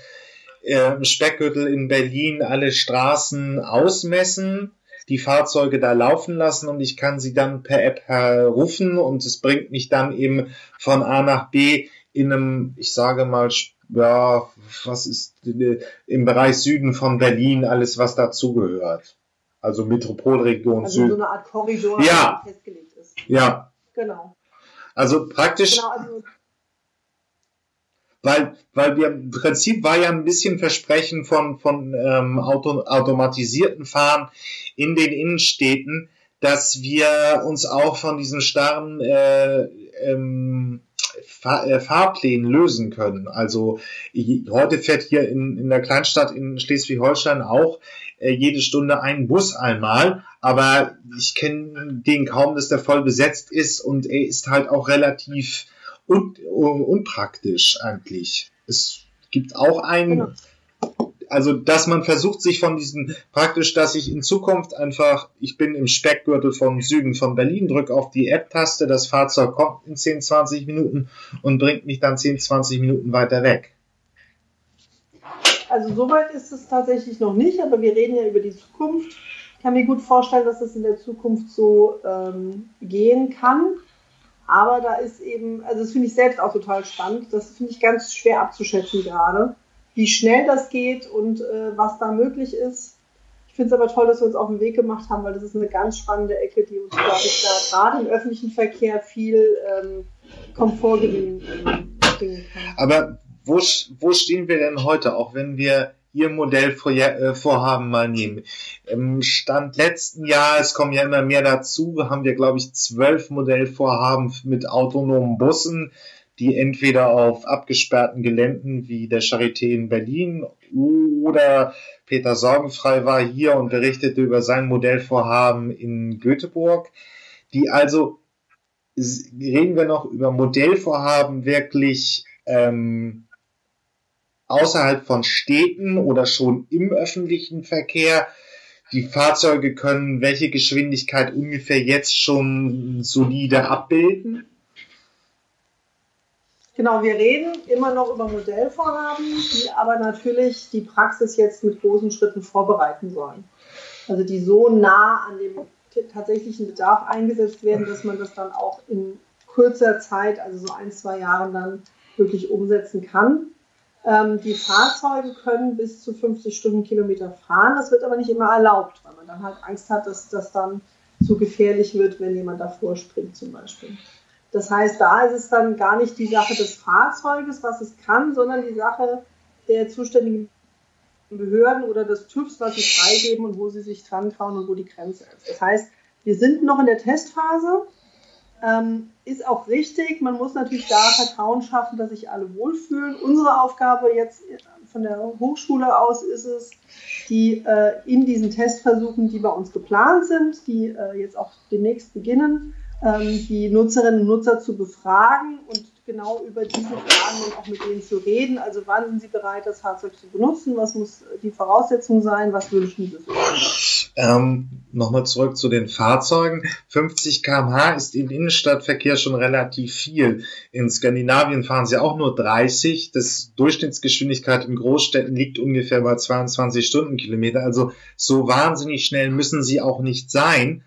im 0.62 1.04
Speckgürtel 1.04 1.66
in 1.68 1.88
Berlin 1.88 2.42
alle 2.42 2.72
Straßen 2.72 3.60
ausmessen, 3.60 4.72
die 5.08 5.18
Fahrzeuge 5.18 5.80
da 5.80 5.92
laufen 5.92 6.36
lassen 6.36 6.68
und 6.68 6.80
ich 6.80 6.96
kann 6.96 7.18
sie 7.18 7.32
dann 7.32 7.62
per 7.62 7.82
App 7.82 8.02
rufen 8.08 8.98
und 8.98 9.24
es 9.24 9.40
bringt 9.40 9.70
mich 9.70 9.88
dann 9.88 10.12
eben 10.12 10.54
von 10.78 11.02
A 11.02 11.22
nach 11.22 11.50
B 11.50 11.88
in 12.12 12.32
einem, 12.32 12.74
ich 12.76 12.92
sage 12.92 13.24
mal, 13.24 13.48
ja, 13.88 14.48
was 14.84 15.06
ist 15.06 15.34
im 16.06 16.24
Bereich 16.24 16.58
Süden 16.58 16.94
von 16.94 17.18
Berlin 17.18 17.64
alles, 17.64 17.98
was 17.98 18.14
dazugehört. 18.14 19.16
Also 19.60 19.84
Metropolregion 19.84 20.84
also 20.84 20.94
Süd. 20.94 21.02
Also 21.04 21.16
so 21.16 21.22
eine 21.22 21.30
Art 21.30 21.44
Korridor, 21.44 22.02
ja. 22.02 22.42
festgelegt 22.44 22.92
ist. 22.94 23.16
Ja. 23.26 23.72
Genau. 23.94 24.36
Also 24.94 25.28
praktisch. 25.28 25.76
Genau, 25.76 25.90
also 25.90 26.22
weil, 28.22 28.54
weil 28.74 28.96
wir 28.96 29.08
im 29.08 29.30
Prinzip 29.30 29.82
war 29.82 29.98
ja 29.98 30.10
ein 30.10 30.24
bisschen 30.24 30.58
Versprechen 30.58 31.24
von, 31.24 31.58
von 31.58 31.94
ähm, 31.94 32.38
Auto, 32.38 32.82
automatisierten 32.82 33.84
Fahren 33.84 34.28
in 34.76 34.94
den 34.94 35.12
Innenstädten, 35.12 36.10
dass 36.40 36.80
wir 36.82 37.42
uns 37.46 37.66
auch 37.66 37.96
von 37.96 38.18
diesen 38.18 38.40
starren 38.40 39.00
äh, 39.00 39.62
ähm, 40.02 40.80
äh, 41.42 41.80
Fahrplänen 41.80 42.50
lösen 42.50 42.90
können. 42.90 43.28
Also 43.28 43.80
heute 44.50 44.78
fährt 44.78 45.02
hier 45.02 45.28
in, 45.28 45.58
in 45.58 45.68
der 45.68 45.82
Kleinstadt 45.82 46.32
in 46.32 46.58
Schleswig-Holstein 46.58 47.42
auch 47.42 47.80
äh, 48.18 48.32
jede 48.32 48.60
Stunde 48.60 49.02
ein 49.02 49.28
Bus 49.28 49.56
einmal, 49.56 50.24
aber 50.40 50.96
ich 51.18 51.34
kenne 51.34 52.02
den 52.06 52.26
kaum, 52.26 52.54
dass 52.54 52.68
der 52.68 52.78
voll 52.78 53.02
besetzt 53.02 53.50
ist 53.50 53.80
und 53.80 54.06
er 54.06 54.26
ist 54.26 54.48
halt 54.48 54.68
auch 54.68 54.88
relativ 54.88 55.66
un 56.06 56.34
unpraktisch 56.82 57.78
eigentlich. 57.82 58.50
Es 58.66 59.04
gibt 59.30 59.56
auch 59.56 59.80
einen, 59.80 60.34
genau. 60.80 61.12
also 61.28 61.52
dass 61.52 61.86
man 61.86 62.04
versucht, 62.04 62.42
sich 62.42 62.60
von 62.60 62.76
diesen 62.76 63.14
praktisch, 63.32 63.74
dass 63.74 63.94
ich 63.94 64.10
in 64.10 64.22
Zukunft 64.22 64.76
einfach, 64.76 65.28
ich 65.40 65.56
bin 65.56 65.74
im 65.74 65.86
Speckgürtel 65.86 66.52
vom 66.52 66.80
Süden 66.80 67.14
von 67.14 67.34
Berlin, 67.34 67.68
drücke 67.68 67.94
auf 67.94 68.10
die 68.10 68.28
App-Taste, 68.28 68.86
das 68.86 69.06
Fahrzeug 69.06 69.54
kommt 69.54 69.86
in 69.86 69.96
10, 69.96 70.22
20 70.22 70.66
Minuten 70.66 71.08
und 71.42 71.58
bringt 71.58 71.86
mich 71.86 72.00
dann 72.00 72.18
10, 72.18 72.38
20 72.38 72.80
Minuten 72.80 73.12
weiter 73.12 73.42
weg. 73.42 73.72
Also 75.70 75.94
soweit 75.94 76.34
ist 76.34 76.50
es 76.50 76.68
tatsächlich 76.68 77.20
noch 77.20 77.32
nicht, 77.32 77.60
aber 77.60 77.80
wir 77.80 77.94
reden 77.94 78.16
ja 78.16 78.26
über 78.26 78.40
die 78.40 78.54
Zukunft. 78.54 79.16
Ich 79.56 79.62
kann 79.62 79.74
mir 79.74 79.84
gut 79.84 80.00
vorstellen, 80.00 80.44
dass 80.44 80.60
es 80.60 80.74
in 80.74 80.82
der 80.82 80.96
Zukunft 80.96 81.50
so 81.50 82.00
ähm, 82.04 82.70
gehen 82.82 83.30
kann. 83.30 83.74
Aber 84.50 84.80
da 84.80 84.94
ist 84.94 85.20
eben, 85.20 85.62
also 85.64 85.80
das 85.80 85.92
finde 85.92 86.08
ich 86.08 86.14
selbst 86.14 86.40
auch 86.40 86.52
total 86.52 86.84
spannend. 86.84 87.32
Das 87.32 87.50
finde 87.50 87.70
ich 87.70 87.78
ganz 87.78 88.12
schwer 88.12 88.42
abzuschätzen 88.42 89.04
gerade, 89.04 89.54
wie 89.94 90.08
schnell 90.08 90.44
das 90.44 90.70
geht 90.70 91.06
und 91.08 91.40
äh, 91.40 91.76
was 91.76 92.00
da 92.00 92.10
möglich 92.10 92.56
ist. 92.56 92.96
Ich 93.46 93.54
finde 93.54 93.72
es 93.72 93.80
aber 93.80 93.92
toll, 93.92 94.08
dass 94.08 94.20
wir 94.20 94.26
uns 94.26 94.34
auf 94.34 94.48
den 94.48 94.58
Weg 94.58 94.74
gemacht 94.74 95.08
haben, 95.08 95.22
weil 95.22 95.34
das 95.34 95.44
ist 95.44 95.54
eine 95.54 95.68
ganz 95.68 95.98
spannende 95.98 96.36
Ecke, 96.36 96.64
die 96.64 96.80
uns, 96.80 96.90
glaube 96.90 97.16
ich, 97.22 97.44
da 97.44 97.76
gerade 97.76 98.02
im 98.02 98.08
öffentlichen 98.08 98.50
Verkehr 98.50 98.98
viel 99.00 99.56
ähm, 99.80 100.06
Komfort 100.56 100.98
gewinnen 101.00 101.40
kann. 102.00 102.44
Aber 102.76 103.18
wo, 103.44 103.60
wo 104.00 104.12
stehen 104.12 104.48
wir 104.48 104.58
denn 104.58 104.82
heute, 104.82 105.14
auch 105.14 105.32
wenn 105.32 105.56
wir 105.56 105.94
Ihr 106.12 106.28
Modellvorhaben 106.28 107.88
mal 107.88 108.08
nehmen. 108.08 108.42
Im 108.86 109.22
Stand 109.22 109.76
letzten 109.76 110.24
Jahr, 110.24 110.58
es 110.60 110.74
kommen 110.74 110.92
ja 110.92 111.02
immer 111.02 111.22
mehr 111.22 111.42
dazu, 111.42 112.08
haben 112.10 112.24
wir, 112.24 112.34
glaube 112.34 112.58
ich, 112.58 112.72
zwölf 112.72 113.30
Modellvorhaben 113.30 114.32
mit 114.44 114.68
autonomen 114.68 115.38
Bussen, 115.38 115.92
die 116.40 116.56
entweder 116.56 117.10
auf 117.10 117.46
abgesperrten 117.46 118.22
Geländen 118.22 118.88
wie 118.88 119.08
der 119.08 119.20
Charité 119.20 119.68
in 119.68 119.88
Berlin 119.88 120.44
oder 120.74 121.74
Peter 122.06 122.34
Sorgenfrei 122.34 123.04
war 123.04 123.20
hier 123.20 123.56
und 123.56 123.68
berichtete 123.68 124.20
über 124.20 124.42
sein 124.42 124.66
Modellvorhaben 124.66 125.70
in 125.70 126.18
Göteborg, 126.18 126.90
die 127.52 127.68
also, 127.70 128.18
reden 128.96 129.76
wir 129.76 129.84
noch 129.84 130.06
über 130.06 130.30
Modellvorhaben 130.30 131.44
wirklich 131.44 132.24
ähm, 132.46 133.26
außerhalb 134.50 135.06
von 135.06 135.22
Städten 135.22 135.98
oder 135.98 136.26
schon 136.26 136.66
im 136.70 136.92
öffentlichen 136.92 137.64
Verkehr. 137.64 138.26
Die 138.92 139.04
Fahrzeuge 139.04 139.74
können 139.74 140.20
welche 140.20 140.50
Geschwindigkeit 140.50 141.32
ungefähr 141.32 141.80
jetzt 141.80 142.20
schon 142.20 143.02
solide 143.02 143.68
abbilden? 143.68 144.46
Genau, 146.76 147.02
wir 147.02 147.14
reden 147.14 147.52
immer 147.68 147.94
noch 147.94 148.12
über 148.14 148.26
Modellvorhaben, 148.26 149.26
die 149.26 149.70
aber 149.76 149.98
natürlich 149.98 150.70
die 150.70 150.80
Praxis 150.80 151.36
jetzt 151.36 151.62
mit 151.62 151.80
großen 151.82 152.10
Schritten 152.10 152.42
vorbereiten 152.42 153.10
sollen. 153.10 153.44
Also 154.08 154.24
die 154.24 154.40
so 154.40 154.70
nah 154.70 155.26
an 155.28 155.38
dem 155.38 155.60
tatsächlichen 156.12 156.66
Bedarf 156.66 157.06
eingesetzt 157.06 157.62
werden, 157.62 157.86
dass 157.86 158.02
man 158.02 158.18
das 158.18 158.34
dann 158.34 158.50
auch 158.52 158.80
in 158.88 159.18
kurzer 159.46 160.00
Zeit, 160.00 160.40
also 160.40 160.66
so 160.66 160.72
ein, 160.72 160.90
zwei 160.90 161.18
Jahren 161.18 161.52
dann 161.52 161.82
wirklich 162.16 162.50
umsetzen 162.50 163.06
kann. 163.06 163.48
Ähm, 164.04 164.40
die 164.40 164.54
Fahrzeuge 164.54 165.34
können 165.34 165.76
bis 165.76 166.02
zu 166.02 166.14
50 166.14 166.56
Stundenkilometer 166.56 167.32
fahren. 167.46 167.76
Das 167.76 167.90
wird 167.90 168.02
aber 168.02 168.16
nicht 168.16 168.30
immer 168.30 168.52
erlaubt, 168.52 169.00
weil 169.04 169.14
man 169.14 169.26
dann 169.26 169.42
halt 169.42 169.56
Angst 169.62 169.90
hat, 169.90 170.06
dass 170.06 170.28
das 170.28 170.52
dann 170.52 170.80
zu 171.24 171.36
gefährlich 171.36 171.94
wird, 171.94 172.18
wenn 172.18 172.34
jemand 172.34 172.60
davor 172.60 172.96
springt 172.96 173.36
zum 173.36 173.52
Beispiel. 173.52 173.90
Das 174.52 174.70
heißt, 174.70 175.00
da 175.00 175.22
ist 175.22 175.34
es 175.34 175.48
dann 175.48 175.76
gar 175.76 175.96
nicht 175.96 176.18
die 176.18 176.26
Sache 176.26 176.54
des 176.54 176.74
Fahrzeuges, 176.74 177.62
was 177.62 177.80
es 177.80 177.96
kann, 178.04 178.34
sondern 178.34 178.66
die 178.66 178.74
Sache 178.74 179.22
der 179.68 179.88
zuständigen 179.88 180.48
Behörden 181.30 181.84
oder 181.84 182.04
des 182.04 182.26
TÜVs, 182.26 182.58
was 182.58 182.74
sie 182.74 182.82
freigeben 182.82 183.44
und 183.44 183.56
wo 183.56 183.68
sie 183.68 183.82
sich 183.82 184.02
dran 184.04 184.32
trauen 184.32 184.58
und 184.58 184.68
wo 184.68 184.74
die 184.74 184.84
Grenze 184.84 185.24
ist. 185.36 185.48
Das 185.48 185.60
heißt, 185.60 185.92
wir 186.24 186.34
sind 186.34 186.64
noch 186.64 186.80
in 186.80 186.86
der 186.86 186.98
Testphase. 186.98 187.86
Ähm, 188.62 189.10
ist 189.24 189.46
auch 189.46 189.68
richtig. 189.68 190.20
Man 190.20 190.34
muss 190.34 190.54
natürlich 190.54 190.88
da 190.88 191.00
Vertrauen 191.16 191.62
schaffen, 191.62 191.96
dass 191.96 192.10
sich 192.10 192.30
alle 192.30 192.54
wohlfühlen. 192.54 193.16
Unsere 193.16 193.62
Aufgabe 193.62 194.14
jetzt 194.14 194.42
von 194.92 195.02
der 195.02 195.18
Hochschule 195.38 195.98
aus 195.98 196.22
ist 196.22 196.44
es, 196.44 196.70
die 197.28 197.64
äh, 197.64 197.92
in 198.06 198.26
diesen 198.26 198.50
Testversuchen, 198.50 199.28
die 199.28 199.38
bei 199.38 199.48
uns 199.48 199.72
geplant 199.72 200.26
sind, 200.26 200.66
die 200.66 200.86
äh, 200.86 201.18
jetzt 201.18 201.36
auch 201.36 201.52
demnächst 201.70 202.12
beginnen, 202.12 202.74
ähm, 203.02 203.46
die 203.48 203.70
Nutzerinnen 203.70 204.22
und 204.22 204.26
Nutzer 204.26 204.60
zu 204.60 204.76
befragen 204.76 205.60
und 205.68 205.84
genau 206.06 206.42
über 206.44 206.64
diese 206.64 206.88
Fragen 206.88 207.44
und 207.46 207.58
auch 207.58 207.66
mit 207.66 207.80
denen 207.84 208.02
zu 208.02 208.18
reden. 208.18 208.58
Also 208.58 208.82
wann 208.86 209.06
sind 209.06 209.20
Sie 209.20 209.28
bereit, 209.28 209.64
das 209.66 209.80
Fahrzeug 209.80 210.18
zu 210.18 210.26
benutzen? 210.26 210.76
Was 210.76 210.94
muss 210.94 211.22
die 211.42 211.50
Voraussetzung 211.50 212.20
sein? 212.20 212.52
Was 212.52 212.72
wünschen 212.72 213.06
Sie 213.06 213.16
sich? 213.16 213.99
Ähm, 214.20 214.80
Nochmal 214.92 215.24
zurück 215.24 215.56
zu 215.56 215.68
den 215.68 215.88
Fahrzeugen. 215.88 216.64
50 216.88 217.44
km/h 217.44 217.92
ist 217.92 218.16
im 218.16 218.28
Innenstadtverkehr 218.28 219.16
schon 219.16 219.36
relativ 219.36 219.94
viel. 219.94 220.44
In 220.72 220.90
Skandinavien 220.90 221.62
fahren 221.62 221.86
sie 221.86 221.96
auch 221.96 222.16
nur 222.16 222.34
30. 222.34 223.12
Das 223.12 223.52
Durchschnittsgeschwindigkeit 223.54 224.64
in 224.64 224.74
Großstädten 224.74 225.36
liegt 225.36 225.60
ungefähr 225.60 226.00
bei 226.00 226.16
22 226.16 226.84
Stundenkilometer. 226.84 227.60
Also 227.60 227.92
so 228.16 228.48
wahnsinnig 228.48 229.06
schnell 229.06 229.30
müssen 229.30 229.62
sie 229.62 229.80
auch 229.80 230.00
nicht 230.00 230.30
sein. 230.30 230.82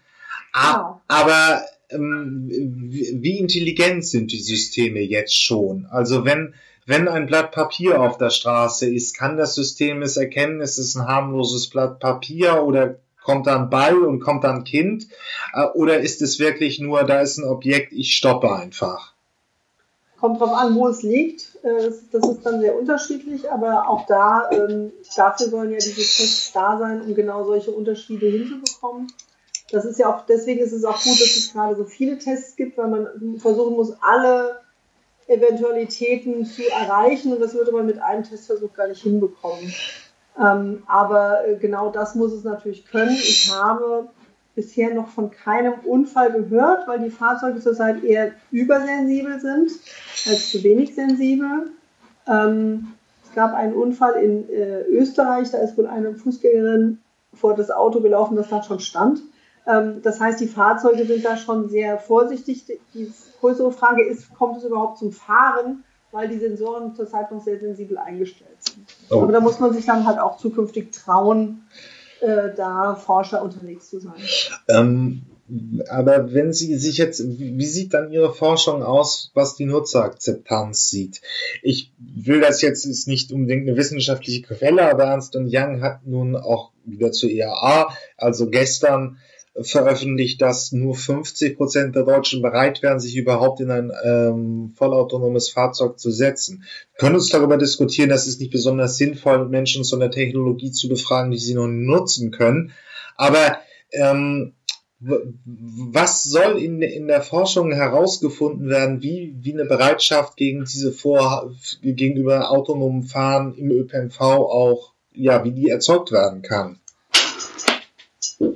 Genau. 0.54 1.02
Aber 1.08 1.62
ähm, 1.89 2.50
wie 2.50 3.39
intelligent 3.39 4.06
sind 4.06 4.34
die 4.34 4.41
Systeme 4.41 5.00
jetzt 5.00 5.41
schon? 5.41 5.86
Also 5.86 6.26
wenn, 6.26 6.56
wenn 6.86 7.08
ein 7.08 7.26
Blatt 7.26 7.54
Papier 7.54 8.02
auf 8.02 8.17
der 8.17 8.32
Straße 8.32 8.93
ist, 8.93 9.17
kann 9.17 9.38
das 9.38 9.56
System 9.56 10.02
es 10.02 10.17
erkennen, 10.17 10.60
ist 10.60 10.78
es 10.78 10.96
ein 10.96 11.08
harmloses 11.08 11.69
Blatt 11.69 12.02
Papier 12.02 12.63
oder 12.63 13.00
kommt 13.24 13.48
da 13.48 13.56
ein 13.56 13.70
Ball 13.70 13.98
und 13.98 14.20
kommt 14.20 14.44
da 14.44 14.54
ein 14.54 14.64
Kind? 14.64 15.08
Äh, 15.54 15.66
oder 15.74 16.00
ist 16.00 16.22
es 16.22 16.40
wirklich 16.40 16.80
nur, 16.80 17.04
da 17.04 17.22
ist 17.22 17.38
ein 17.38 17.48
Objekt, 17.48 17.94
ich 17.94 18.14
stoppe 18.14 18.54
einfach? 18.54 19.14
Kommt 20.20 20.40
drauf 20.40 20.54
an, 20.54 20.76
wo 20.76 20.88
es 20.88 21.04
liegt. 21.04 21.56
Äh, 21.64 21.92
das 22.12 22.28
ist 22.30 22.46
dann 22.46 22.62
sehr 22.62 22.78
unterschiedlich, 22.78 23.52
aber 23.52 23.90
auch 23.90 24.06
da, 24.06 24.50
ähm, 24.52 24.92
dafür 25.16 25.50
sollen 25.50 25.72
ja 25.72 25.78
diese 25.78 25.96
Tests 25.96 26.52
da 26.54 26.78
sein, 26.78 27.02
um 27.02 27.16
genau 27.16 27.46
solche 27.46 27.72
Unterschiede 27.72 28.28
hinzubekommen. 28.28 29.12
Das 29.72 29.86
ist 29.86 29.98
ja 29.98 30.14
auch, 30.14 30.26
deswegen 30.26 30.60
ist 30.60 30.72
es 30.72 30.86
auch 30.86 31.02
gut, 31.02 31.20
dass 31.20 31.36
es 31.36 31.52
gerade 31.52 31.76
so 31.76 31.84
viele 31.84 32.20
Tests 32.20 32.56
gibt, 32.56 32.78
weil 32.78 32.90
man 32.90 33.40
versuchen 33.40 33.74
muss, 33.74 33.94
alle 34.02 34.60
Eventualitäten 35.28 36.46
zu 36.46 36.69
erreichen 36.69 37.34
und 37.34 37.40
das 37.40 37.54
würde 37.54 37.71
man 37.71 37.86
mit 37.86 38.00
einem 38.00 38.24
Testversuch 38.24 38.74
gar 38.74 38.88
nicht 38.88 39.02
hinbekommen. 39.02 39.74
Ähm, 40.40 40.84
aber 40.88 41.48
äh, 41.48 41.56
genau 41.56 41.90
das 41.92 42.15
muss 42.15 42.34
es 42.34 42.44
natürlich 42.44 42.86
können. 42.86 43.12
Ich 43.12 43.52
habe 43.54 44.10
bisher 44.56 44.94
noch 44.94 45.08
von 45.08 45.31
keinem 45.31 45.73
Unfall 45.86 46.31
gehört, 46.31 46.88
weil 46.88 47.00
die 47.00 47.10
Fahrzeuge 47.10 47.60
zurzeit 47.60 48.04
eher 48.04 48.31
übersensibel 48.52 49.40
sind 49.40 49.71
als 50.27 50.52
zu 50.52 50.63
wenig 50.63 50.96
sensibel. 50.96 51.71
Ähm, 52.27 52.94
es 53.23 53.34
gab 53.34 53.54
einen 53.54 53.73
Unfall 53.73 54.13
in 54.23 54.50
äh, 54.50 54.84
Österreich, 54.84 55.52
da 55.52 55.58
ist 55.60 55.77
wohl 55.77 55.88
eine 55.88 56.13
Fußgängerin 56.13 57.00
vor 57.34 57.56
das 57.56 57.71
Auto 57.71 58.00
gelaufen, 58.00 58.36
das 58.36 58.50
da 58.50 58.62
schon 58.62 58.79
stand. 58.79 59.21
Ähm, 59.65 60.02
das 60.04 60.19
heißt, 60.19 60.40
die 60.40 60.48
Fahrzeuge 60.48 61.06
sind 61.06 61.25
da 61.25 61.38
schon 61.38 61.69
sehr 61.69 61.98
vorsichtig. 61.98 62.65
Die 62.94 63.12
größere 63.40 63.71
Frage 63.71 64.04
ist, 64.06 64.34
kommt 64.36 64.58
es 64.58 64.63
überhaupt 64.63 65.00
zum 65.00 65.12
Fahren, 65.12 65.84
weil 66.12 66.27
die 66.27 66.38
Sensoren 66.38 66.96
zurzeit 66.96 67.31
noch 67.31 67.44
sehr 67.44 67.60
sensibel 67.60 67.98
eingestellt 67.98 68.50
sind. 68.52 68.52
Oh. 69.14 69.22
Aber 69.22 69.32
da 69.32 69.40
muss 69.40 69.60
man 69.60 69.74
sich 69.74 69.86
dann 69.86 70.06
halt 70.06 70.20
auch 70.20 70.38
zukünftig 70.38 70.92
trauen, 70.92 71.64
äh, 72.22 72.54
da 72.56 72.96
Forscher 72.96 73.42
unterwegs 73.42 73.90
zu 73.90 74.00
sein. 74.00 74.14
Ähm, 74.70 75.24
aber 75.90 76.34
wenn 76.34 76.54
Sie 76.54 76.78
sich 76.78 76.98
jetzt, 76.98 77.22
wie 77.22 77.66
sieht 77.66 77.94
dann 77.94 78.12
Ihre 78.12 78.34
Forschung 78.34 78.82
aus, 78.82 79.32
was 79.34 79.56
die 79.56 79.66
Nutzerakzeptanz 79.66 80.90
sieht? 80.90 81.22
Ich 81.62 81.92
will 81.98 82.40
das 82.40 82.62
jetzt, 82.62 82.86
ist 82.86 83.08
nicht 83.08 83.32
unbedingt 83.32 83.68
eine 83.68 83.78
wissenschaftliche 83.78 84.42
Quelle, 84.42 84.90
aber 84.90 85.04
Ernst 85.04 85.36
Young 85.36 85.82
hat 85.82 86.06
nun 86.06 86.36
auch 86.36 86.72
wieder 86.86 87.12
zur 87.12 87.30
EAA, 87.30 87.94
also 88.18 88.50
gestern 88.50 89.18
veröffentlicht, 89.62 90.41
dass 90.41 90.71
nur 90.71 90.95
50 90.95 91.58
Prozent 91.58 91.95
der 91.95 92.04
Deutschen 92.04 92.41
bereit 92.41 92.81
wären, 92.81 92.99
sich 92.99 93.15
überhaupt 93.15 93.60
in 93.60 93.69
ein 93.69 93.91
ähm, 94.04 94.73
vollautonomes 94.75 95.49
Fahrzeug 95.49 95.99
zu 95.99 96.10
setzen. 96.10 96.63
Wir 96.93 96.99
können 96.99 97.15
uns 97.15 97.29
darüber 97.29 97.58
diskutieren, 97.58 98.10
dass 98.10 98.25
es 98.25 98.39
nicht 98.39 98.51
besonders 98.51 98.97
sinnvoll, 98.97 99.47
Menschen 99.47 99.83
zu 99.83 99.95
einer 99.95 100.10
Technologie 100.10 100.71
zu 100.71 100.89
befragen, 100.89 101.31
die 101.31 101.37
sie 101.37 101.54
noch 101.54 101.67
nutzen 101.67 102.31
können. 102.31 102.71
Aber 103.15 103.58
ähm, 103.91 104.54
was 104.99 106.23
soll 106.23 106.58
in, 106.62 106.81
in 106.81 107.08
der 107.08 107.21
Forschung 107.21 107.71
herausgefunden 107.73 108.69
werden, 108.69 109.01
wie, 109.01 109.35
wie 109.39 109.54
eine 109.54 109.65
Bereitschaft 109.65 110.37
gegen 110.37 110.63
diese 110.63 110.91
Vor 110.93 111.54
gegenüber 111.81 112.49
autonomen 112.51 113.04
Fahren 113.04 113.54
im 113.56 113.69
ÖPNV 113.69 114.19
auch, 114.21 114.93
ja, 115.13 115.43
wie 115.43 115.51
die 115.51 115.69
erzeugt 115.69 116.12
werden 116.12 116.41
kann? 116.41 116.79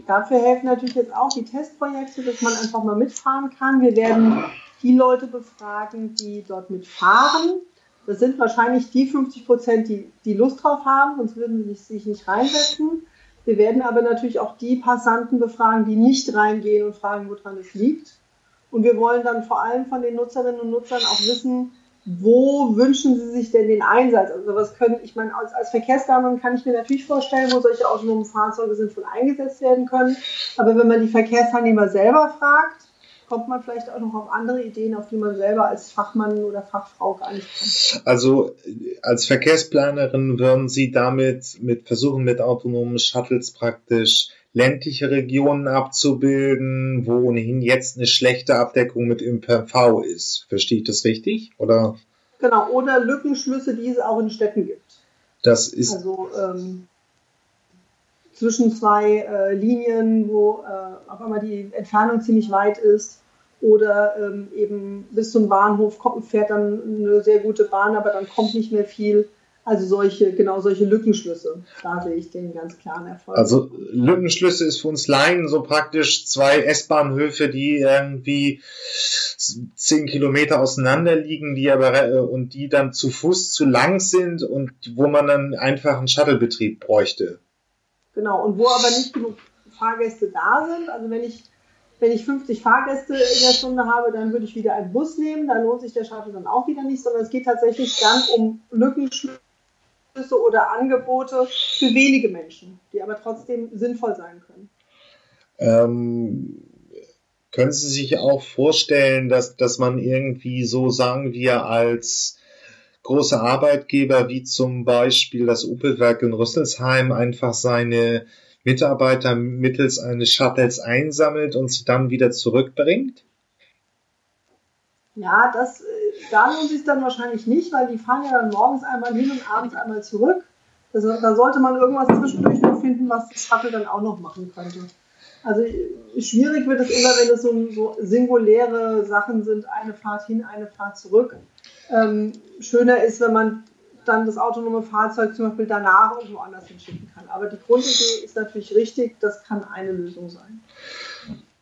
Dafür 0.05 0.39
helfen 0.39 0.65
natürlich 0.65 0.95
jetzt 0.95 1.15
auch 1.15 1.29
die 1.29 1.45
Testprojekte, 1.45 2.23
dass 2.23 2.41
man 2.41 2.53
einfach 2.53 2.83
mal 2.83 2.95
mitfahren 2.95 3.49
kann. 3.57 3.81
Wir 3.81 3.95
werden 3.95 4.43
die 4.83 4.95
Leute 4.95 5.27
befragen, 5.27 6.15
die 6.15 6.43
dort 6.47 6.69
mitfahren. 6.69 7.61
Das 8.05 8.19
sind 8.19 8.39
wahrscheinlich 8.39 8.89
die 8.91 9.07
50 9.07 9.45
Prozent, 9.45 9.89
die, 9.89 10.11
die 10.23 10.33
Lust 10.33 10.63
drauf 10.63 10.85
haben, 10.85 11.17
sonst 11.17 11.35
würden 11.35 11.65
sie 11.67 11.73
sich 11.73 12.05
nicht 12.05 12.27
reinsetzen. 12.27 13.05
Wir 13.45 13.57
werden 13.57 13.81
aber 13.81 14.01
natürlich 14.01 14.39
auch 14.39 14.57
die 14.57 14.77
Passanten 14.77 15.39
befragen, 15.39 15.85
die 15.85 15.95
nicht 15.95 16.33
reingehen 16.33 16.85
und 16.85 16.95
fragen, 16.95 17.29
woran 17.29 17.57
es 17.57 17.73
liegt. 17.73 18.17
Und 18.71 18.83
wir 18.83 18.97
wollen 18.97 19.23
dann 19.23 19.43
vor 19.43 19.61
allem 19.61 19.85
von 19.87 20.01
den 20.01 20.15
Nutzerinnen 20.15 20.59
und 20.59 20.69
Nutzern 20.69 21.01
auch 21.01 21.19
wissen, 21.21 21.71
wo 22.07 22.77
wünschen 22.77 23.19
Sie 23.19 23.31
sich 23.31 23.51
denn 23.51 23.67
den 23.67 23.81
Einsatz? 23.81 24.31
Also 24.31 24.55
was 24.55 24.75
können, 24.75 24.95
ich 25.03 25.15
meine, 25.17 25.35
als, 25.35 25.53
als 25.53 25.71
Verkehrsplanerin 25.71 26.39
kann 26.39 26.55
ich 26.55 26.65
mir 26.65 26.71
natürlich 26.71 27.05
vorstellen, 27.05 27.51
wo 27.51 27.59
solche 27.59 27.87
autonomen 27.87 28.23
Fahrzeuge 28.23 28.75
sinnvoll 28.75 29.03
eingesetzt 29.13 29.61
werden 29.61 29.87
können. 29.87 30.15
Aber 30.55 30.77
wenn 30.77 30.87
man 30.87 31.01
die 31.01 31.09
Verkehrsteilnehmer 31.09 31.89
selber 31.89 32.33
fragt, 32.39 32.87
kommt 33.27 33.49
man 33.49 33.61
vielleicht 33.61 33.89
auch 33.89 33.99
noch 33.99 34.13
auf 34.13 34.31
andere 34.31 34.63
Ideen, 34.63 34.95
auf 34.95 35.09
die 35.09 35.17
man 35.17 35.35
selber 35.35 35.67
als 35.67 35.91
Fachmann 35.91 36.45
oder 36.45 36.61
Fachfrau 36.61 37.15
gar 37.15 37.33
nicht 37.33 37.45
kommt. 37.59 38.07
Also 38.07 38.55
als 39.01 39.25
Verkehrsplanerin 39.25 40.39
würden 40.39 40.69
Sie 40.69 40.91
damit 40.91 41.57
mit 41.61 41.87
versuchen, 41.87 42.23
mit 42.23 42.39
autonomen 42.39 42.99
Shuttles 42.99 43.51
praktisch 43.51 44.29
ländliche 44.57 45.11
Regionen 45.11 45.67
abzubilden, 45.67 47.05
wo 47.05 47.13
ohnehin 47.29 47.61
jetzt 47.61 47.97
eine 47.97 48.07
schlechte 48.07 48.55
Abdeckung 48.55 49.05
mit 49.05 49.21
ÖPNV 49.21 50.03
ist. 50.03 50.47
Verstehe 50.49 50.79
ich 50.79 50.83
das 50.83 51.05
richtig? 51.05 51.51
Oder? 51.59 51.95
Genau, 52.39 52.69
oder 52.71 52.99
Lückenschlüsse, 52.99 53.75
die 53.75 53.89
es 53.89 53.99
auch 53.99 54.19
in 54.19 54.31
Städten 54.31 54.65
gibt. 54.65 54.95
Das 55.43 55.67
ist. 55.67 55.93
Also 55.93 56.29
ähm, 56.35 56.87
zwischen 58.33 58.71
zwei 58.71 59.19
äh, 59.19 59.53
Linien, 59.53 60.27
wo 60.27 60.63
äh, 60.67 61.11
auf 61.11 61.21
einmal 61.21 61.39
die 61.39 61.69
Entfernung 61.71 62.21
ziemlich 62.21 62.49
weit 62.49 62.79
ist. 62.79 63.21
Oder 63.61 64.15
ähm, 64.19 64.49
eben 64.55 65.07
bis 65.11 65.31
zum 65.31 65.49
Bahnhof 65.49 65.97
kommt, 65.97 66.25
fährt 66.25 66.49
dann 66.49 66.81
eine 66.83 67.23
sehr 67.23 67.39
gute 67.39 67.63
Bahn, 67.63 67.95
aber 67.95 68.11
dann 68.11 68.27
kommt 68.27 68.53
nicht 68.53 68.71
mehr 68.71 68.85
viel. 68.85 69.29
Also 69.67 69.85
solche, 69.85 70.31
genau 70.31 70.61
solche 70.61 70.85
Lückenschlüsse, 70.85 71.61
da 71.83 72.01
sehe 72.01 72.15
ich 72.15 72.31
den 72.31 72.53
ganz 72.53 72.77
klaren 72.77 73.05
Erfolg. 73.05 73.37
Also 73.37 73.69
Lückenschlüsse 73.91 74.63
ist 74.65 74.79
für 74.79 74.87
uns 74.87 75.09
Laien 75.09 75.49
so 75.49 75.61
praktisch 75.61 76.25
zwei 76.25 76.59
S-Bahnhöfe, 76.61 77.49
die 77.49 77.79
irgendwie 77.79 78.61
zehn 79.75 80.05
Kilometer 80.05 80.61
auseinander 80.61 81.17
liegen, 81.17 81.53
die 81.53 81.69
aber 81.69 82.07
äh, 82.07 82.17
und 82.17 82.53
die 82.53 82.69
dann 82.69 82.93
zu 82.93 83.09
Fuß 83.09 83.51
zu 83.51 83.65
lang 83.65 83.99
sind 83.99 84.41
und 84.41 84.71
wo 84.95 85.07
man 85.09 85.27
dann 85.27 85.53
einfach 85.53 85.97
einen 85.97 86.07
Shuttlebetrieb 86.07 86.79
bräuchte. 86.79 87.41
Genau, 88.13 88.45
und 88.45 88.57
wo 88.57 88.69
aber 88.69 88.89
nicht 88.91 89.11
genug 89.11 89.35
Fahrgäste 89.77 90.31
da 90.31 90.65
sind. 90.65 90.89
Also 90.89 91.09
wenn 91.09 91.25
ich, 91.25 91.43
wenn 91.99 92.13
ich 92.13 92.23
50 92.23 92.61
Fahrgäste 92.61 93.15
in 93.15 93.41
der 93.45 93.53
Stunde 93.53 93.83
habe, 93.83 94.13
dann 94.13 94.31
würde 94.31 94.45
ich 94.45 94.55
wieder 94.55 94.75
einen 94.75 94.93
Bus 94.93 95.17
nehmen. 95.17 95.45
Da 95.45 95.61
lohnt 95.61 95.81
sich 95.81 95.91
der 95.91 96.05
Shuttle 96.05 96.31
dann 96.31 96.47
auch 96.47 96.69
wieder 96.69 96.83
nicht, 96.83 97.03
sondern 97.03 97.23
es 97.23 97.29
geht 97.29 97.43
tatsächlich 97.43 97.99
dann 97.99 98.21
um 98.37 98.61
Lückenschlüsse 98.71 99.41
oder 100.31 100.71
Angebote 100.71 101.47
für 101.47 101.93
wenige 101.93 102.29
Menschen, 102.29 102.79
die 102.93 103.01
aber 103.01 103.19
trotzdem 103.21 103.69
sinnvoll 103.73 104.15
sein 104.15 104.41
können. 104.45 104.69
Ähm, 105.59 106.63
können 107.51 107.71
Sie 107.71 107.89
sich 107.89 108.17
auch 108.19 108.41
vorstellen, 108.41 109.29
dass, 109.29 109.55
dass 109.55 109.79
man 109.79 109.97
irgendwie 109.97 110.65
so, 110.65 110.89
sagen 110.89 111.33
wir, 111.33 111.65
als 111.65 112.37
große 113.03 113.39
Arbeitgeber 113.39 114.27
wie 114.27 114.43
zum 114.43 114.83
Beispiel 114.83 115.45
das 115.45 115.67
Opelwerk 115.67 116.21
in 116.21 116.33
Rüsselsheim 116.33 117.11
einfach 117.11 117.53
seine 117.53 118.25
Mitarbeiter 118.63 119.33
mittels 119.35 119.97
eines 119.97 120.33
Shuttles 120.33 120.79
einsammelt 120.79 121.55
und 121.55 121.71
sie 121.71 121.85
dann 121.85 122.09
wieder 122.09 122.31
zurückbringt? 122.31 123.23
Ja, 125.15 125.51
das, 125.53 125.81
da 126.31 126.51
lohnt 126.51 126.69
sich 126.69 126.83
dann 126.83 127.01
wahrscheinlich 127.01 127.47
nicht, 127.47 127.71
weil 127.73 127.87
die 127.87 127.97
fahren 127.97 128.23
ja 128.25 128.41
dann 128.41 128.49
morgens 128.49 128.83
einmal 128.83 129.13
hin 129.13 129.31
und 129.31 129.51
abends 129.51 129.75
einmal 129.75 130.03
zurück. 130.03 130.43
Also, 130.93 131.09
da 131.21 131.35
sollte 131.35 131.59
man 131.59 131.75
irgendwas 131.75 132.07
zwischendurch 132.07 132.59
noch 132.61 132.81
finden, 132.81 133.09
was 133.09 133.29
das 133.29 133.41
Shuttle 133.43 133.71
dann 133.71 133.85
auch 133.85 134.01
noch 134.01 134.19
machen 134.19 134.51
könnte. 134.53 134.79
Also 135.43 135.63
schwierig 136.17 136.67
wird 136.67 136.81
es 136.81 136.89
immer, 136.89 137.09
wenn 137.09 137.33
es 137.33 137.41
so, 137.41 137.71
so 137.71 137.95
singuläre 138.01 139.05
Sachen 139.05 139.43
sind, 139.43 139.65
eine 139.69 139.93
Fahrt 139.93 140.25
hin, 140.25 140.43
eine 140.43 140.67
Fahrt 140.67 140.97
zurück. 140.97 141.37
Ähm, 141.89 142.33
schöner 142.59 143.03
ist, 143.03 143.21
wenn 143.21 143.31
man 143.33 143.63
dann 144.03 144.25
das 144.25 144.37
autonome 144.37 144.81
Fahrzeug 144.81 145.35
zum 145.35 145.49
Beispiel 145.49 145.67
danach 145.67 146.17
irgendwo 146.17 146.39
anders 146.39 146.67
hinschicken 146.67 147.09
kann. 147.13 147.25
Aber 147.29 147.47
die 147.47 147.57
Grundidee 147.65 148.25
ist 148.25 148.35
natürlich 148.35 148.73
richtig, 148.75 149.19
das 149.19 149.43
kann 149.43 149.63
eine 149.63 149.91
Lösung 149.91 150.29
sein. 150.29 150.61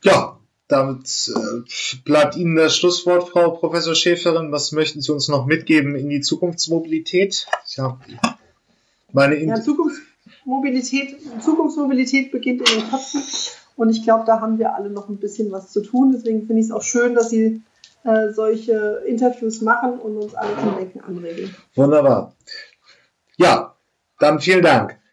Ja, 0.04 0.38
damit 0.68 1.32
äh, 1.36 2.00
bleibt 2.04 2.36
Ihnen 2.36 2.56
das 2.56 2.76
Schlusswort, 2.76 3.30
Frau 3.30 3.52
Professor 3.52 3.96
Schäferin. 3.96 4.52
Was 4.52 4.72
möchten 4.72 5.02
Sie 5.02 5.12
uns 5.12 5.28
noch 5.28 5.46
mitgeben 5.46 5.96
in 5.96 6.10
die 6.10 6.22
Zukunftsmobilität? 6.22 7.48
Ja, 7.76 8.00
meine 9.12 9.36
ja, 9.36 9.62
Zukunftsmobilität, 9.62 11.18
Zukunftsmobilität 11.42 12.32
beginnt 12.32 12.70
in 12.70 12.80
den 12.80 12.90
Köpfen 12.90 13.22
und 13.76 13.90
ich 13.90 14.04
glaube, 14.04 14.24
da 14.26 14.42
haben 14.42 14.58
wir 14.58 14.76
alle 14.76 14.90
noch 14.90 15.10
ein 15.10 15.18
bisschen 15.18 15.52
was 15.52 15.72
zu 15.72 15.82
tun. 15.82 16.14
Deswegen 16.14 16.48
finde 16.48 16.62
ich 16.62 16.68
es 16.68 16.72
auch 16.72 16.84
schön, 16.84 17.14
dass 17.14 17.30
Sie 17.30 17.62
äh, 18.04 18.32
solche 18.34 19.04
Interviews 19.06 19.62
machen 19.62 20.00
und 20.00 20.18
uns 20.18 20.36
alle 20.36 20.56
zum 20.60 20.76
Denken 20.78 21.02
anregen. 21.02 21.56
Wunderbar. 21.76 22.36
Ja, 23.38 23.76
dann 24.20 24.40
vielen 24.40 24.64
Dank. 24.64 25.00